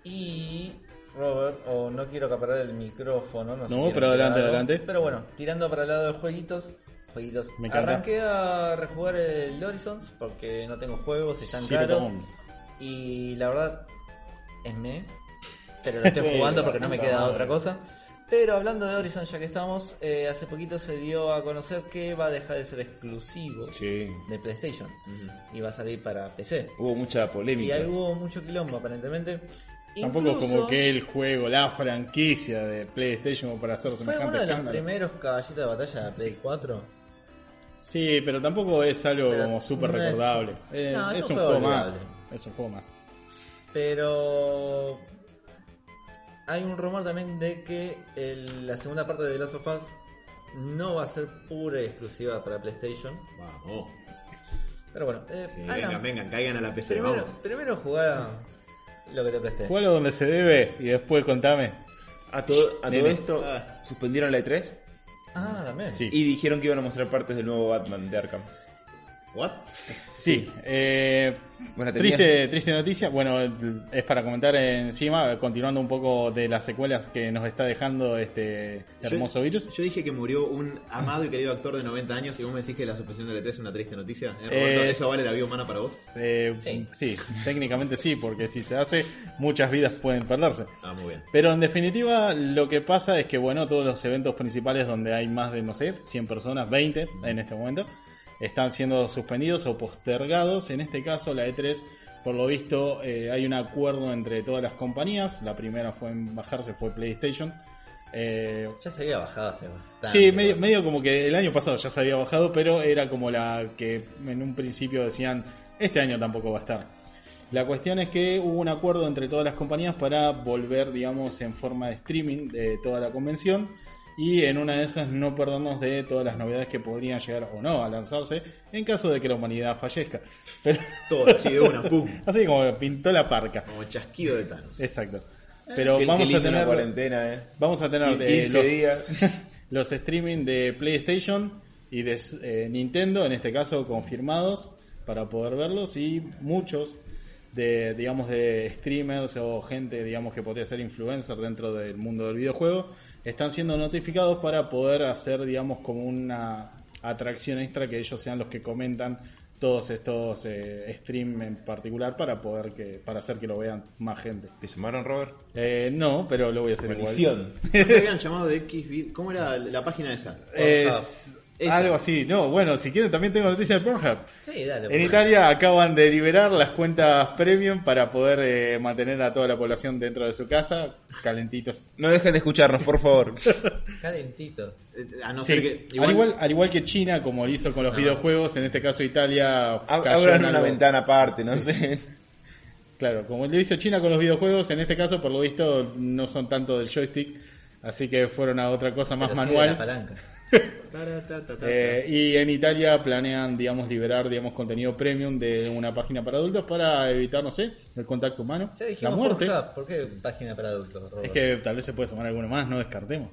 Y 0.05 0.73
Robert, 1.17 1.59
o 1.67 1.91
no 1.91 2.07
quiero 2.07 2.27
acaparar 2.27 2.59
el 2.59 2.75
micrófono, 2.75 3.57
no 3.57 3.69
sé. 3.69 3.75
No, 3.75 3.91
pero 3.93 4.09
adelante, 4.09 4.41
adelante. 4.41 4.83
Pero 4.85 5.01
bueno, 5.01 5.23
tirando 5.37 5.69
para 5.71 5.83
el 5.83 5.89
lado 5.89 6.13
de 6.13 6.19
jueguitos, 6.19 6.69
jueguitos. 7.13 7.49
Me 7.59 7.69
encanta. 7.69 7.93
Arranqué 7.93 8.21
a 8.21 8.77
rejugar 8.77 9.17
el 9.17 9.63
Horizons 9.63 10.05
porque 10.19 10.67
no 10.69 10.79
tengo 10.79 10.99
juegos, 10.99 11.43
están 11.43 11.63
Sí, 11.63 11.75
caros. 11.75 12.13
Y 12.81 13.37
la 13.37 13.49
verdad, 13.49 13.87
es 14.65 14.75
me. 14.75 15.05
Pero 15.85 16.01
lo 16.01 16.07
estoy 16.07 16.31
jugando 16.37 16.65
porque 16.65 16.81
no 16.81 16.89
me 16.89 16.99
queda 16.99 17.25
otra 17.27 17.47
cosa. 17.47 17.77
Pero 18.31 18.57
hablando 18.57 18.87
de 18.87 18.95
Horizon, 18.95 19.27
ya 19.27 19.39
que 19.39 19.45
estamos, 19.45 19.95
eh, 20.01 20.27
hace 20.27 20.47
poquito 20.47 20.79
se 20.79 20.97
dio 20.97 21.35
a 21.35 21.45
conocer 21.45 21.83
que 21.93 22.15
va 22.15 22.27
a 22.27 22.31
dejar 22.31 22.57
de 22.57 22.65
ser 22.65 22.81
exclusivo 22.81 23.71
Sí. 23.75 24.09
de 24.31 24.39
PlayStation 24.39 24.89
y 25.53 25.61
va 25.61 25.69
a 25.69 25.73
salir 25.73 26.03
para 26.03 26.35
PC. 26.35 26.71
Hubo 26.79 26.95
mucha 26.95 27.27
Y 27.27 27.29
polémica. 27.29 27.75
ahí 27.75 27.85
hubo 27.85 28.15
mucho 28.15 28.43
quilombo 28.43 28.79
aparentemente. 28.79 29.39
Tampoco 30.01 30.29
es 30.31 30.35
como 30.37 30.47
Incluso 30.47 30.67
que 30.69 30.89
el 30.89 31.03
juego, 31.03 31.49
la 31.51 31.71
franquicia 31.73 32.63
de 32.67 32.87
PlayStation 32.87 33.59
para 33.61 33.75
hacer 33.75 33.91
Fue 33.91 33.99
semejante 33.99 34.29
uno 34.39 34.39
de 34.41 34.47
los 34.47 34.67
primeros 34.71 35.11
caballitos 35.21 35.57
de 35.57 35.65
batalla 35.67 36.01
de 36.07 36.13
Play 36.13 36.39
4. 36.41 36.81
Sí, 37.83 38.23
pero 38.25 38.41
tampoco 38.41 38.83
es 38.83 39.05
algo 39.05 39.29
Pero 39.29 39.45
como 39.45 39.61
súper 39.61 39.91
no 39.91 39.99
es- 39.99 40.05
recordable. 40.05 40.53
Eh, 40.73 40.95
no, 40.97 41.11
es, 41.11 41.19
es 41.19 41.25
un 41.27 41.33
un 41.33 41.37
juego, 41.37 41.51
juego 41.61 41.69
más. 41.69 41.87
olvidable. 41.89 42.07
Es 42.35 42.47
un 42.47 42.53
juego 42.55 42.71
más. 42.71 42.93
Pero 43.75 44.99
hay 46.47 46.63
un 46.65 46.77
rumor 46.77 47.05
también 47.05 47.39
de 47.39 47.63
que 47.65 47.97
el- 48.17 48.67
la 48.67 48.77
segunda 48.77 49.07
parte 49.07 49.23
de 49.25 49.33
The 49.35 49.39
Last 49.39 49.55
of 49.55 49.67
Us 49.67 49.83
no 50.57 50.97
va 50.97 51.05
a 51.05 51.07
ser 51.07 51.29
pura 51.49 51.81
y 51.81 51.87
exclusiva 51.87 52.43
para 52.45 52.61
PlayStation. 52.61 53.19
Vamos. 53.39 53.89
Pero 54.93 55.07
bueno, 55.07 55.23
eh, 55.31 55.49
Sí, 55.55 55.63
Alan, 55.63 55.77
vengan, 55.77 56.03
vengan, 56.03 56.31
caigan 56.31 56.57
a 56.59 56.61
la 56.61 56.75
PC, 56.75 56.95
primero, 56.95 57.23
vamos. 57.23 57.31
primero 57.43 57.77
jugar 57.77 58.29
lo 59.15 59.25
que 59.25 59.31
te 59.31 59.41
presté. 59.41 59.67
Jugalo 59.67 59.91
donde 59.93 60.13
se 60.13 60.27
debe 60.27 60.75
y 60.79 60.85
después 60.89 61.25
contame. 61.25 61.73
A 62.31 62.45
todo, 62.45 62.69
a 62.83 62.89
todo 62.89 62.91
Nene. 62.91 63.11
esto, 63.11 63.43
Ah. 63.45 63.81
suspendieron 63.85 64.31
la 64.33 64.39
E3 64.39 64.71
Ah, 65.35 65.63
también. 65.67 65.91
Sí. 65.91 66.09
y 66.13 66.25
dijeron 66.25 66.61
que 66.61 66.67
iban 66.67 66.79
a 66.79 66.83
mostrar 66.83 67.09
partes 67.09 67.37
del 67.37 67.47
nuevo 67.47 67.69
Batman 67.71 68.11
de 68.11 68.19
Arkham. 68.19 68.43
¿What? 69.35 69.51
Sí, 69.97 70.49
eh, 70.65 71.35
Bueno, 71.75 71.93
triste, 71.93 72.49
triste 72.49 72.71
noticia. 72.73 73.09
Bueno, 73.09 73.39
es 73.91 74.05
para 74.05 74.23
comentar 74.23 74.55
encima, 74.57 75.39
continuando 75.39 75.81
un 75.81 75.89
poco 75.89 76.31
de 76.31 76.49
las 76.49 76.65
secuelas 76.67 77.07
que 77.07 77.33
nos 77.33 77.47
está 77.47 77.65
dejando 77.65 78.19
este 78.19 78.85
hermoso 79.01 79.39
yo, 79.39 79.45
virus. 79.45 79.71
Yo 79.73 79.83
dije 79.83 80.05
que 80.05 80.13
murió 80.13 80.47
un 80.47 80.79
amado 80.91 81.25
y 81.25 81.31
querido 81.31 81.53
actor 81.53 81.77
de 81.77 81.83
90 81.83 82.15
años 82.15 82.39
y 82.39 82.43
vos 82.45 82.53
me 82.53 82.61
decís 82.61 82.77
que 82.77 82.85
la 82.85 82.95
suspensión 82.97 83.27
del 83.29 83.43
E3 83.43 83.49
es 83.49 83.59
una 83.59 83.73
triste 83.73 83.97
noticia. 83.97 84.37
¿Eh, 84.43 84.49
Roberto? 84.51 84.83
¿Eso 84.85 85.09
vale 85.09 85.25
la 85.25 85.33
vida 85.33 85.45
humana 85.47 85.65
para 85.67 85.79
vos? 85.79 86.11
Eh, 86.17 86.55
Sí. 86.61 86.87
sí, 86.93 87.17
técnicamente 87.45 87.97
sí, 87.97 88.17
porque 88.17 88.49
si 88.49 88.63
se 88.63 88.77
hace, 88.77 89.07
muchas 89.39 89.71
vidas 89.71 89.93
pueden 89.93 90.27
perderse. 90.27 90.67
Ah, 90.83 90.93
muy 90.93 91.09
bien. 91.11 91.23
Pero 91.33 91.53
en 91.53 91.61
definitiva, 91.61 92.35
lo 92.35 92.69
que 92.69 92.81
pasa 92.83 93.19
es 93.19 93.27
que, 93.27 93.39
bueno, 93.39 93.67
todos 93.67 93.85
los 93.87 94.05
eventos 94.05 94.35
principales 94.35 94.87
donde 94.87 95.15
hay 95.15 95.27
más 95.27 95.53
de, 95.53 95.63
no 95.63 95.73
sé, 95.75 95.95
100 96.05 96.27
personas, 96.27 96.69
20 96.69 97.09
en 97.25 97.39
este 97.39 97.55
momento, 97.55 97.87
están 98.43 98.73
siendo 98.73 99.09
suspendidos 99.09 99.65
o 99.67 99.79
postergados. 99.79 100.69
En 100.71 100.81
este 100.81 101.03
caso, 101.03 101.33
la 101.33 101.47
E3, 101.47 101.83
por 102.25 102.35
lo 102.35 102.47
visto, 102.47 103.03
eh, 103.03 103.31
hay 103.31 103.47
un 103.47 103.55
acuerdo 103.55 104.13
entre 104.13 104.43
todas 104.43 104.63
las 104.63 104.73
compañías. 104.73 105.41
La 105.43 105.57
primera 105.57 105.93
fue 105.93 106.11
en 106.11 106.35
bajarse, 106.35 106.75
fue 106.75 106.91
PlayStation. 106.91 107.55
Eh, 108.13 108.69
Ya 108.85 108.91
se 108.91 109.03
había 109.03 109.19
bajado 109.19 109.51
hace 109.51 109.69
bastante. 109.69 110.19
Sí, 110.19 110.33
medio, 110.33 110.57
medio 110.57 110.85
como 110.85 111.01
que 111.01 111.29
el 111.29 111.35
año 111.35 111.53
pasado 111.53 111.77
ya 111.77 111.89
se 111.89 112.01
había 112.01 112.17
bajado, 112.17 112.53
pero 112.53 112.83
era 112.83 113.09
como 113.09 113.31
la 113.31 113.71
que 113.77 114.05
en 114.27 114.43
un 114.43 114.55
principio 114.55 115.05
decían, 115.05 115.45
este 115.79 116.01
año 116.01 116.19
tampoco 116.19 116.51
va 116.51 116.59
a 116.59 116.63
estar. 116.63 116.87
La 117.53 117.65
cuestión 117.67 117.99
es 118.01 118.09
que 118.09 118.41
hubo 118.41 118.59
un 118.59 118.69
acuerdo 118.69 119.07
entre 119.07 119.29
todas 119.29 119.45
las 119.45 119.55
compañías 119.55 119.95
para 119.95 120.31
volver, 120.31 120.91
digamos, 120.91 121.41
en 121.43 121.55
forma 121.55 121.89
de 121.89 121.95
streaming 121.95 122.49
de 122.49 122.79
toda 122.83 122.99
la 122.99 123.11
convención 123.11 123.69
y 124.19 124.45
en 124.45 124.59
una 124.59 124.77
de 124.77 124.85
esas 124.85 125.09
no 125.09 125.35
perdernos 125.35 125.81
de 125.81 126.03
todas 126.05 126.25
las 126.25 126.37
novedades 126.37 126.69
que 126.69 126.81
podrían 126.81 127.19
llegar 127.21 127.49
o 127.55 127.63
no 127.63 127.83
a 127.83 127.89
lanzarse 127.89 128.43
en 128.73 128.85
caso 128.85 129.09
de 129.11 129.21
que 129.21 129.29
la 129.29 129.35
humanidad 129.37 129.79
fallezca. 129.79 130.21
Pero 130.63 130.81
Todo 131.09 131.27
así 131.27 131.51
de 131.51 131.61
una, 131.61 131.83
pum. 131.83 132.07
así 132.27 132.45
como 132.47 132.79
pintó 132.79 133.11
la 133.13 133.29
parca. 133.29 133.63
Como 133.65 133.85
chasquido 133.85 134.37
de 134.37 134.45
Thanos. 134.45 134.79
Exacto. 134.81 135.23
Pero 135.75 135.97
Qué- 135.99 136.07
vamos 136.07 136.29
qué 136.29 136.37
a 136.37 136.43
tener 136.43 136.67
cuarentena, 136.67 137.35
eh. 137.35 137.41
Vamos 137.59 137.81
a 137.83 137.91
tener 137.91 138.09
Qui- 138.19 138.23
eh, 138.23 138.43
15 138.43 138.59
los, 138.59 138.71
días. 138.71 139.09
los 139.71 139.93
streaming 139.93 140.45
de 140.45 140.75
PlayStation 140.79 141.61
y 141.91 142.03
de 142.03 142.21
eh, 142.43 142.69
Nintendo, 142.71 143.25
en 143.25 143.33
este 143.33 143.53
caso 143.53 143.87
confirmados, 143.87 144.71
para 145.07 145.29
poder 145.29 145.57
verlos 145.57 145.97
y 145.97 146.21
muchos 146.41 146.99
de, 147.53 147.95
digamos, 147.95 148.29
de 148.29 148.73
streamers 148.77 149.37
o 149.37 149.61
gente, 149.63 150.03
digamos, 150.05 150.33
que 150.33 150.43
podría 150.43 150.65
ser 150.65 150.81
influencer 150.81 151.37
dentro 151.37 151.75
del 151.75 151.97
mundo 151.97 152.27
del 152.27 152.37
videojuego, 152.37 152.91
están 153.25 153.51
siendo 153.51 153.77
notificados 153.77 154.39
para 154.39 154.69
poder 154.69 155.03
hacer, 155.03 155.45
digamos, 155.45 155.79
como 155.81 156.05
una 156.05 156.71
atracción 157.03 157.59
extra 157.59 157.89
que 157.89 157.99
ellos 157.99 158.21
sean 158.21 158.39
los 158.39 158.49
que 158.49 158.63
comentan 158.63 159.19
todos 159.59 159.91
estos 159.91 160.45
eh, 160.45 160.99
stream 161.01 161.41
en 161.43 161.57
particular 161.57 162.17
para 162.17 162.41
poder 162.41 162.73
que 162.73 163.01
para 163.05 163.21
hacer 163.21 163.39
que 163.39 163.47
lo 163.47 163.59
vean 163.59 163.85
más 164.01 164.19
gente. 164.19 164.49
¿Te 164.61 164.67
llamaron, 164.67 165.05
Robert? 165.05 165.35
Eh, 165.55 165.89
no, 165.95 166.27
pero 166.29 166.51
lo 166.51 166.63
voy 166.63 166.73
a 166.73 166.75
hacer 166.75 166.91
igual. 166.91 167.05
Maldición. 167.05 167.53
¿No 167.63 167.71
te 167.71 167.99
habían 167.99 168.19
llamado 168.19 168.47
de 168.47 168.57
X 168.57 169.07
¿Cómo 169.13 169.31
era 169.31 169.57
la 169.59 169.85
página 169.85 170.13
esa? 170.13 170.37
Es 170.53 171.37
Esa. 171.67 171.77
algo 171.77 171.95
así. 171.95 172.25
No, 172.25 172.49
bueno, 172.49 172.77
si 172.77 172.91
quieren 172.91 173.11
también 173.11 173.33
tengo 173.33 173.49
noticias 173.51 173.83
de 173.83 173.91
Pornhub. 173.91 174.19
Sí, 174.43 174.65
dale. 174.65 174.85
En 174.87 174.91
pues. 174.91 175.05
Italia 175.05 175.49
acaban 175.49 175.95
de 175.95 176.11
liberar 176.11 176.51
las 176.53 176.71
cuentas 176.71 177.29
premium 177.37 177.83
para 177.85 178.11
poder 178.11 178.39
eh, 178.43 178.79
mantener 178.79 179.21
a 179.23 179.33
toda 179.33 179.49
la 179.49 179.57
población 179.57 179.99
dentro 179.99 180.25
de 180.27 180.33
su 180.33 180.47
casa 180.49 180.95
calentitos. 181.23 181.85
No 181.97 182.09
dejen 182.11 182.33
de 182.33 182.39
escucharnos, 182.39 182.83
por 182.83 182.99
favor. 183.01 183.35
Calentito. 184.03 184.75
Eh, 184.97 185.07
A 185.23 185.33
no 185.33 185.43
Sí, 185.43 185.53
ser 185.55 185.63
que. 185.63 185.89
Al, 186.01 186.11
igual, 186.11 186.37
al 186.39 186.51
igual 186.51 186.71
que 186.71 186.85
China, 186.85 187.23
como 187.23 187.47
lo 187.47 187.53
hizo 187.53 187.73
con 187.73 187.85
los 187.85 187.93
No. 187.93 187.99
videojuegos, 187.99 188.57
en 188.57 188.65
este 188.65 188.81
caso 188.83 189.03
Italia 189.03 189.73
Abran 189.75 190.41
una 190.41 190.49
algo- 190.51 190.63
ventana 190.63 190.99
aparte, 190.99 191.45
no 191.45 191.57
sé. 191.57 191.99
Claro, 192.99 193.27
como 193.27 193.47
lo 193.47 193.59
hizo 193.59 193.75
China 193.77 194.01
con 194.01 194.11
los 194.11 194.19
videojuegos, 194.21 194.71
en 194.71 194.79
este 194.81 194.97
caso, 194.97 195.21
por 195.21 195.31
lo 195.33 195.41
visto, 195.41 195.93
no 195.97 196.29
son 196.29 196.49
tanto 196.49 196.79
del 196.79 196.89
joystick, 196.89 197.37
así 197.83 198.07
que 198.09 198.29
fueron 198.29 198.61
a 198.61 198.71
otra 198.71 198.93
cosa 198.93 199.17
más 199.17 199.31
Pero 199.31 199.43
sí 199.43 199.49
de 199.49 199.55
la 199.55 199.61
manual. 199.61 199.77
palanca. 199.77 200.15
Eh, 201.63 202.07
y 202.09 202.37
en 202.37 202.51
Italia 202.51 203.03
planean, 203.03 203.57
digamos, 203.57 203.89
liberar, 203.89 204.29
digamos, 204.29 204.53
contenido 204.53 204.97
premium 204.97 205.39
de 205.39 205.69
una 205.71 205.95
página 205.95 206.23
para 206.23 206.39
adultos 206.39 206.65
para 206.65 207.11
evitar, 207.11 207.43
no 207.43 207.51
sé, 207.51 207.71
el 207.97 208.05
contacto 208.05 208.43
humano, 208.43 208.71
Ya 208.79 208.85
la 208.85 208.91
dijimos 208.91 209.17
muerte. 209.17 209.49
¿Por 209.75 209.87
qué 209.87 210.07
página 210.21 210.55
para 210.55 210.69
adultos? 210.71 211.11
Robert? 211.11 211.25
Es 211.27 211.31
que 211.33 211.57
tal 211.63 211.77
vez 211.77 211.85
se 211.85 211.93
puede 211.93 212.09
sumar 212.09 212.27
alguno 212.27 212.49
más, 212.49 212.69
no 212.69 212.79
descartemos. 212.79 213.31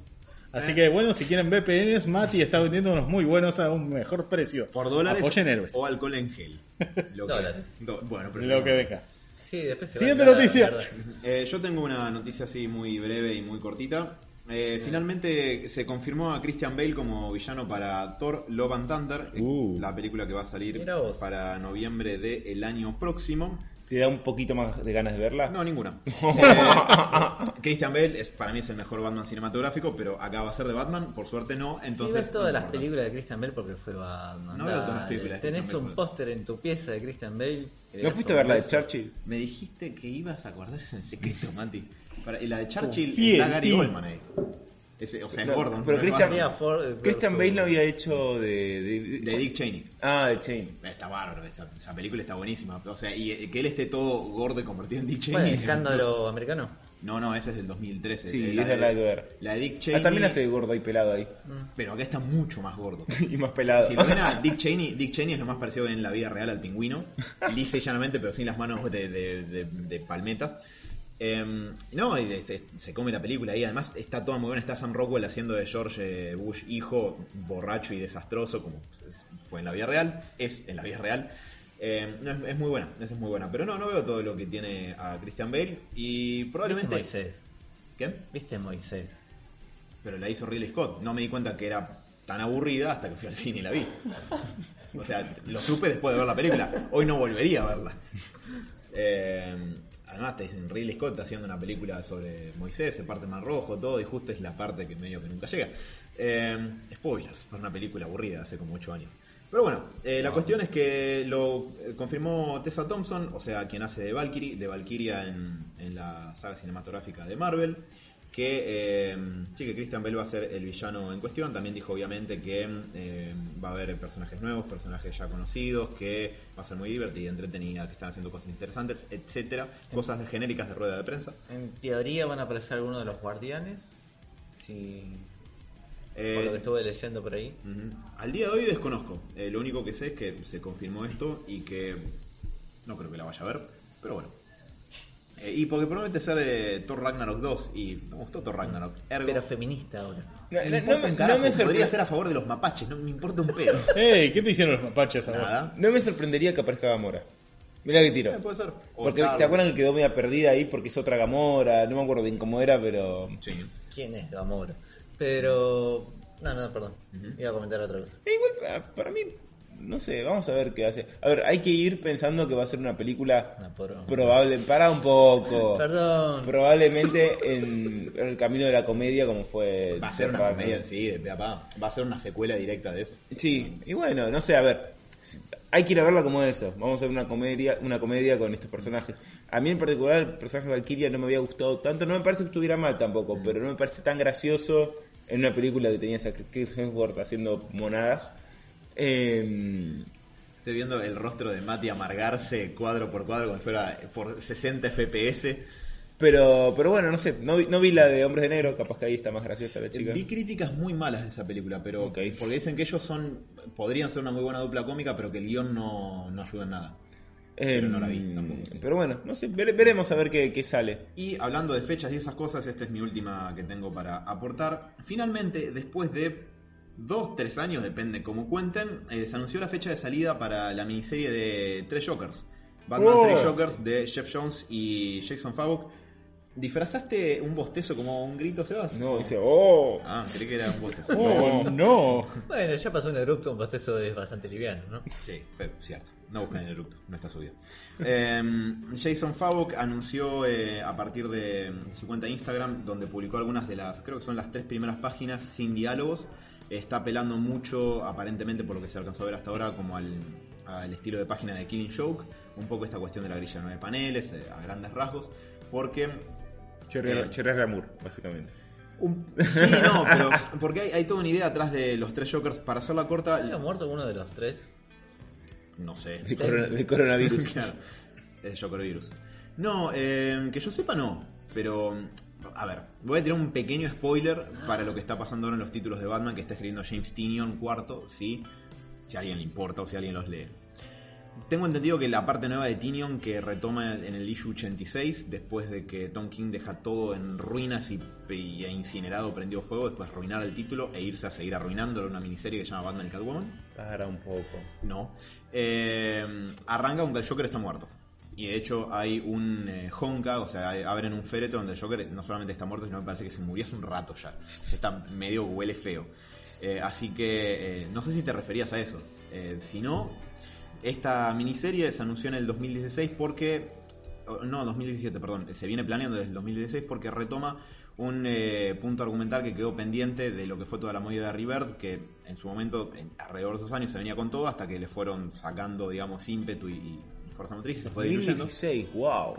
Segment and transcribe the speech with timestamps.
[0.52, 4.28] Así que bueno, si quieren VPNs, Mati está vendiendo unos muy buenos a un mejor
[4.30, 4.66] precio.
[4.72, 5.74] Por dólares Apoyen héroes.
[5.76, 6.60] o alcohol en gel.
[7.14, 7.66] Lo que- Dólares.
[7.80, 9.04] Do- bueno, pero Lo que venga.
[9.48, 10.72] Sí, después se Siguiente va a la noticia.
[11.24, 14.16] Eh, yo tengo una noticia así muy breve y muy cortita.
[14.50, 19.78] Eh, finalmente se confirmó a Christian Bale como villano para Thor Love and Thunder, Uh.
[19.80, 20.84] la película que va a salir
[21.20, 23.60] para noviembre del año próximo.
[23.88, 25.50] ¿Te da un poquito más de ganas de verla?
[25.50, 26.00] No, ninguna.
[26.06, 30.54] Eh, Christian Bale es, para mí es el mejor Batman cinematográfico, pero acá va a
[30.54, 31.80] ser de Batman, por suerte no.
[31.84, 32.80] Entonces, sí, ves todas no las importa.
[32.80, 34.58] películas de Christian Bale porque fue Batman.
[34.58, 37.38] No veo todas las películas de Tenés Christian un póster en tu pieza de Christian
[37.38, 37.68] Bale.
[38.04, 38.68] ¿No fuiste a ver la de.
[38.68, 39.12] Churchill?
[39.26, 41.84] Me dijiste que ibas a guardar ese en secreto, Mati.
[42.26, 43.76] Para- y la de Churchill Confía está en Gary ti.
[43.76, 44.20] Oldman ahí.
[45.00, 45.84] Ese- o sea, No, es Gordon.
[45.86, 46.46] pero no es Christian- Batman.
[46.46, 48.82] Había Ford Christian Bale lo había hecho de...
[48.82, 49.86] de- De Dick Cheney.
[50.02, 50.72] Ah, de Chain.
[50.84, 52.82] Está bárbaro, esa, esa película está buenísima.
[52.86, 55.54] O sea, y eh, que él esté todo gordo y convertido en Dick ¿Cuál, Cheney.
[55.54, 56.70] el escándalo americano?
[57.02, 58.30] No, no, esa es del 2013.
[58.30, 59.38] Sí, Eh, esa la de ver.
[59.40, 60.02] La de Dick Cheney.
[60.02, 61.26] Ah, también hace gordo y pelado ahí.
[61.78, 63.06] Pero acá está mucho más gordo.
[63.22, 63.88] y más pelado.
[63.88, 66.28] Si lo ven a Dick Cheney, Dick Cheney es lo más parecido en la vida
[66.28, 67.06] real al pingüino.
[67.56, 70.58] Lisa y llanamente, pero sin las manos de, de- de- de palmetas.
[71.20, 73.64] Em, no, y este, se come la película ahí.
[73.64, 74.62] Además, está toda muy buena.
[74.62, 78.78] Está Sam Rockwell haciendo de George eh, Bush, hijo, borracho y desastroso, como
[79.50, 80.24] fue en la vida real.
[80.38, 81.32] Es en la vida real.
[81.80, 83.52] Em, no, es, es muy buena, esa es muy buena.
[83.52, 85.80] Pero no, no veo todo lo que tiene a Christian Bale.
[85.96, 86.96] Y ¿Viste probablemente.
[86.96, 87.36] Moisés?
[87.98, 88.14] ¿Qué?
[88.32, 89.20] ¿Viste Moisés?
[90.04, 91.02] pero la hizo Ridley Scott.
[91.02, 91.90] No me di cuenta que era
[92.26, 93.86] tan aburrida hasta que fui al cine y la vi.
[94.98, 96.88] O sea, lo supe después de ver la película.
[96.92, 97.94] Hoy no volvería a verla.
[98.92, 99.56] Eh,
[100.10, 103.78] además te dicen Ridley Scott está haciendo una película sobre Moisés, se parte más rojo,
[103.78, 105.70] todo, y justo es la parte que medio que nunca llega.
[106.18, 109.12] Eh, spoilers, fue una película aburrida hace como 8 años.
[109.49, 113.82] Pero bueno, eh, la cuestión es que lo eh, confirmó Tessa Thompson, o sea, quien
[113.82, 117.78] hace de Valkyrie, de Valkyria en, en la saga cinematográfica de Marvel,
[118.32, 118.64] que
[119.12, 119.18] eh,
[119.56, 121.52] sí, que Christian Bale va a ser el villano en cuestión.
[121.52, 126.64] También dijo obviamente que eh, va a haber personajes nuevos, personajes ya conocidos, que va
[126.64, 130.98] a ser muy divertida, entretenida, que están haciendo cosas interesantes, etcétera, cosas genéricas de rueda
[130.98, 131.34] de prensa.
[131.50, 133.82] En teoría van a aparecer algunos de los guardianes.
[134.66, 135.04] Sí.
[136.16, 137.54] Eh, por lo que estuve leyendo por ahí.
[138.18, 139.20] Al día de hoy desconozco.
[139.36, 141.96] Eh, lo único que sé es que se confirmó esto y que
[142.86, 143.62] no creo que la vaya a ver,
[144.02, 144.39] pero bueno.
[145.42, 148.94] Eh, y porque promete ser eh, Thor Ragnarok 2 y me gustó Thor Ragnarok.
[149.10, 150.20] Ergo, Pero feminista ahora.
[150.52, 152.34] No, me no- importa no me- un carajo, no me podría ser a favor de
[152.34, 153.80] los mapaches, no me importa un pedo.
[153.96, 155.78] Ey, ¿qué te hicieron los mapaches a vos?
[155.78, 157.24] No me sorprendería que aparezca Gamora.
[157.86, 158.32] Mira que tiro.
[158.34, 158.68] Eh, puede ser.
[158.96, 162.04] O Porque te acuerdan que quedó media perdida ahí porque es otra Gamora, no me
[162.04, 163.30] acuerdo bien cómo era, pero...
[163.42, 163.54] Sí.
[163.94, 164.74] ¿Quién es Gamora?
[165.18, 166.08] Pero.
[166.42, 166.94] No, no, perdón.
[167.38, 168.14] Iba a comentar otra cosa.
[168.26, 169.22] Eh, igual, ah, para mí,
[169.80, 171.06] no sé, vamos a ver qué hace.
[171.22, 174.06] A ver, hay que ir pensando que va a ser una película poronga.
[174.06, 175.78] probable, para un poco.
[175.78, 176.46] Perdón.
[176.46, 180.00] Probablemente en, en el camino de la comedia como fue...
[180.02, 181.70] Va a ser una comedia, sí, de pe a pa.
[181.82, 183.14] Va a ser una secuela directa de eso.
[183.38, 184.94] Sí, y bueno, no sé, a ver,
[185.72, 186.74] hay que ir a verla como eso.
[186.78, 189.16] Vamos a ver una comedia, una comedia con estos personajes.
[189.52, 192.24] A mí en particular el personaje de Valkyria no me había gustado tanto, no me
[192.24, 194.96] parece que estuviera mal tampoco, pero no me parece tan gracioso
[195.28, 198.32] en una película que tenías a Chris Hemsworth haciendo monadas.
[199.02, 200.04] Eh,
[200.58, 204.89] Estoy viendo el rostro de Mati amargarse cuadro por cuadro como si fuera por 60
[204.91, 205.58] FPS.
[206.18, 209.00] pero, pero bueno, no sé, no vi, no vi la de Hombres de Negro, capaz
[209.00, 210.12] que ahí está más graciosa la chica.
[210.14, 212.20] Vi críticas muy malas de esa película, pero Ok.
[212.38, 213.39] porque dicen que ellos son
[213.78, 216.70] podrían ser una muy buena dupla cómica, pero que el guion no, no ayuda en
[216.70, 216.97] nada.
[217.56, 218.62] pero no la vi Eh, tampoco.
[218.82, 220.97] Pero bueno, no sé, vere- veremos a ver qué, qué sale.
[221.16, 224.89] Y hablando de fechas y esas cosas, esta es mi última que tengo para aportar.
[225.06, 226.59] Finalmente, después de
[227.06, 230.86] dos, tres años, depende cómo cuenten, eh, se anunció la fecha de salida para la
[230.86, 232.43] miniserie de Tres Jokers.
[232.88, 233.24] Batman Oh.
[233.24, 235.91] Tres Jokers de Jeff Jones y Jason Favok.
[236.56, 238.93] ¿Disfrazaste un bostezo como un grito, Sebas?
[238.93, 241.14] No, dice, oh, Ah, creí que era un bostezo.
[241.18, 242.28] Oh, no.
[242.47, 245.02] Bueno, ya pasó un erupto, un bostezo es bastante liviano, ¿no?
[245.22, 246.08] Sí, fue cierto.
[246.32, 247.54] No busquen el eructo, no está subido.
[248.00, 248.41] Eh,
[248.97, 253.76] Jason Favok anunció eh, a partir de su cuenta de Instagram, donde publicó algunas de
[253.76, 256.28] las, creo que son las tres primeras páginas sin diálogos.
[256.70, 260.08] Está apelando mucho, aparentemente por lo que se alcanzó a ver hasta ahora, como al,
[260.68, 262.26] al estilo de página de Killing Joke.
[262.58, 265.30] Un poco esta cuestión de la grilla de nueve paneles, eh, a grandes rasgos.
[265.72, 266.10] Porque
[266.90, 267.54] Cherry, Eh.
[267.54, 268.52] Ramour, básicamente.
[269.00, 272.58] un- sí, no, pero porque hay, hay toda una idea atrás de los tres Jokers.
[272.58, 274.68] Para hacerla corta, ¿Había muerto uno de los tres?
[275.78, 276.20] no sé.
[276.20, 277.48] De, corona- de coronavirus.
[277.54, 277.72] Claro,
[278.44, 279.10] el Joker Virus.
[279.58, 281.96] No, eh, que yo sepa no, pero
[282.60, 285.62] a ver, voy a tirar un pequeño spoiler para lo que está pasando ahora en
[285.62, 288.43] los títulos de Batman que está escribiendo James Tinion cuarto, sí,
[289.07, 290.47] si a alguien le importa o si alguien los lee.
[291.47, 295.70] Tengo entendido que la parte nueva de Tinion que retoma en el issue 86, después
[295.70, 300.10] de que Tom King deja todo en ruinas y, y e incinerado, prendió fuego, después
[300.10, 303.07] arruinar el título e irse a seguir arruinándolo en una miniserie que se llama Batman
[303.07, 303.64] y Catwoman.
[303.78, 304.60] Para un poco.
[304.84, 305.12] No.
[305.53, 306.26] Eh,
[306.68, 307.88] arranca donde el Joker está muerto.
[308.40, 312.10] Y de hecho hay un eh, Honka, o sea, abren un féretro donde el Joker
[312.10, 314.34] no solamente está muerto, sino que parece que se murió hace un rato ya.
[314.72, 316.06] Está medio huele feo.
[316.62, 318.98] Eh, así que eh, no sé si te referías a eso.
[319.60, 320.10] Si no,
[320.82, 323.74] esta miniserie se anunció en el 2016 porque...
[324.46, 325.48] No, 2017, perdón.
[325.54, 327.58] Se viene planeando desde el 2016 porque retoma
[327.98, 328.26] un
[328.82, 332.00] punto argumental que quedó pendiente de lo que fue toda la movida de Rebirth, que
[332.26, 334.88] en su momento, en- alrededor de esos años, se venía con todo hasta que le
[334.88, 337.00] fueron sacando, digamos, ímpetu y
[337.50, 338.46] motriz y se fue diluyendo.
[338.46, 339.36] 2016, wow.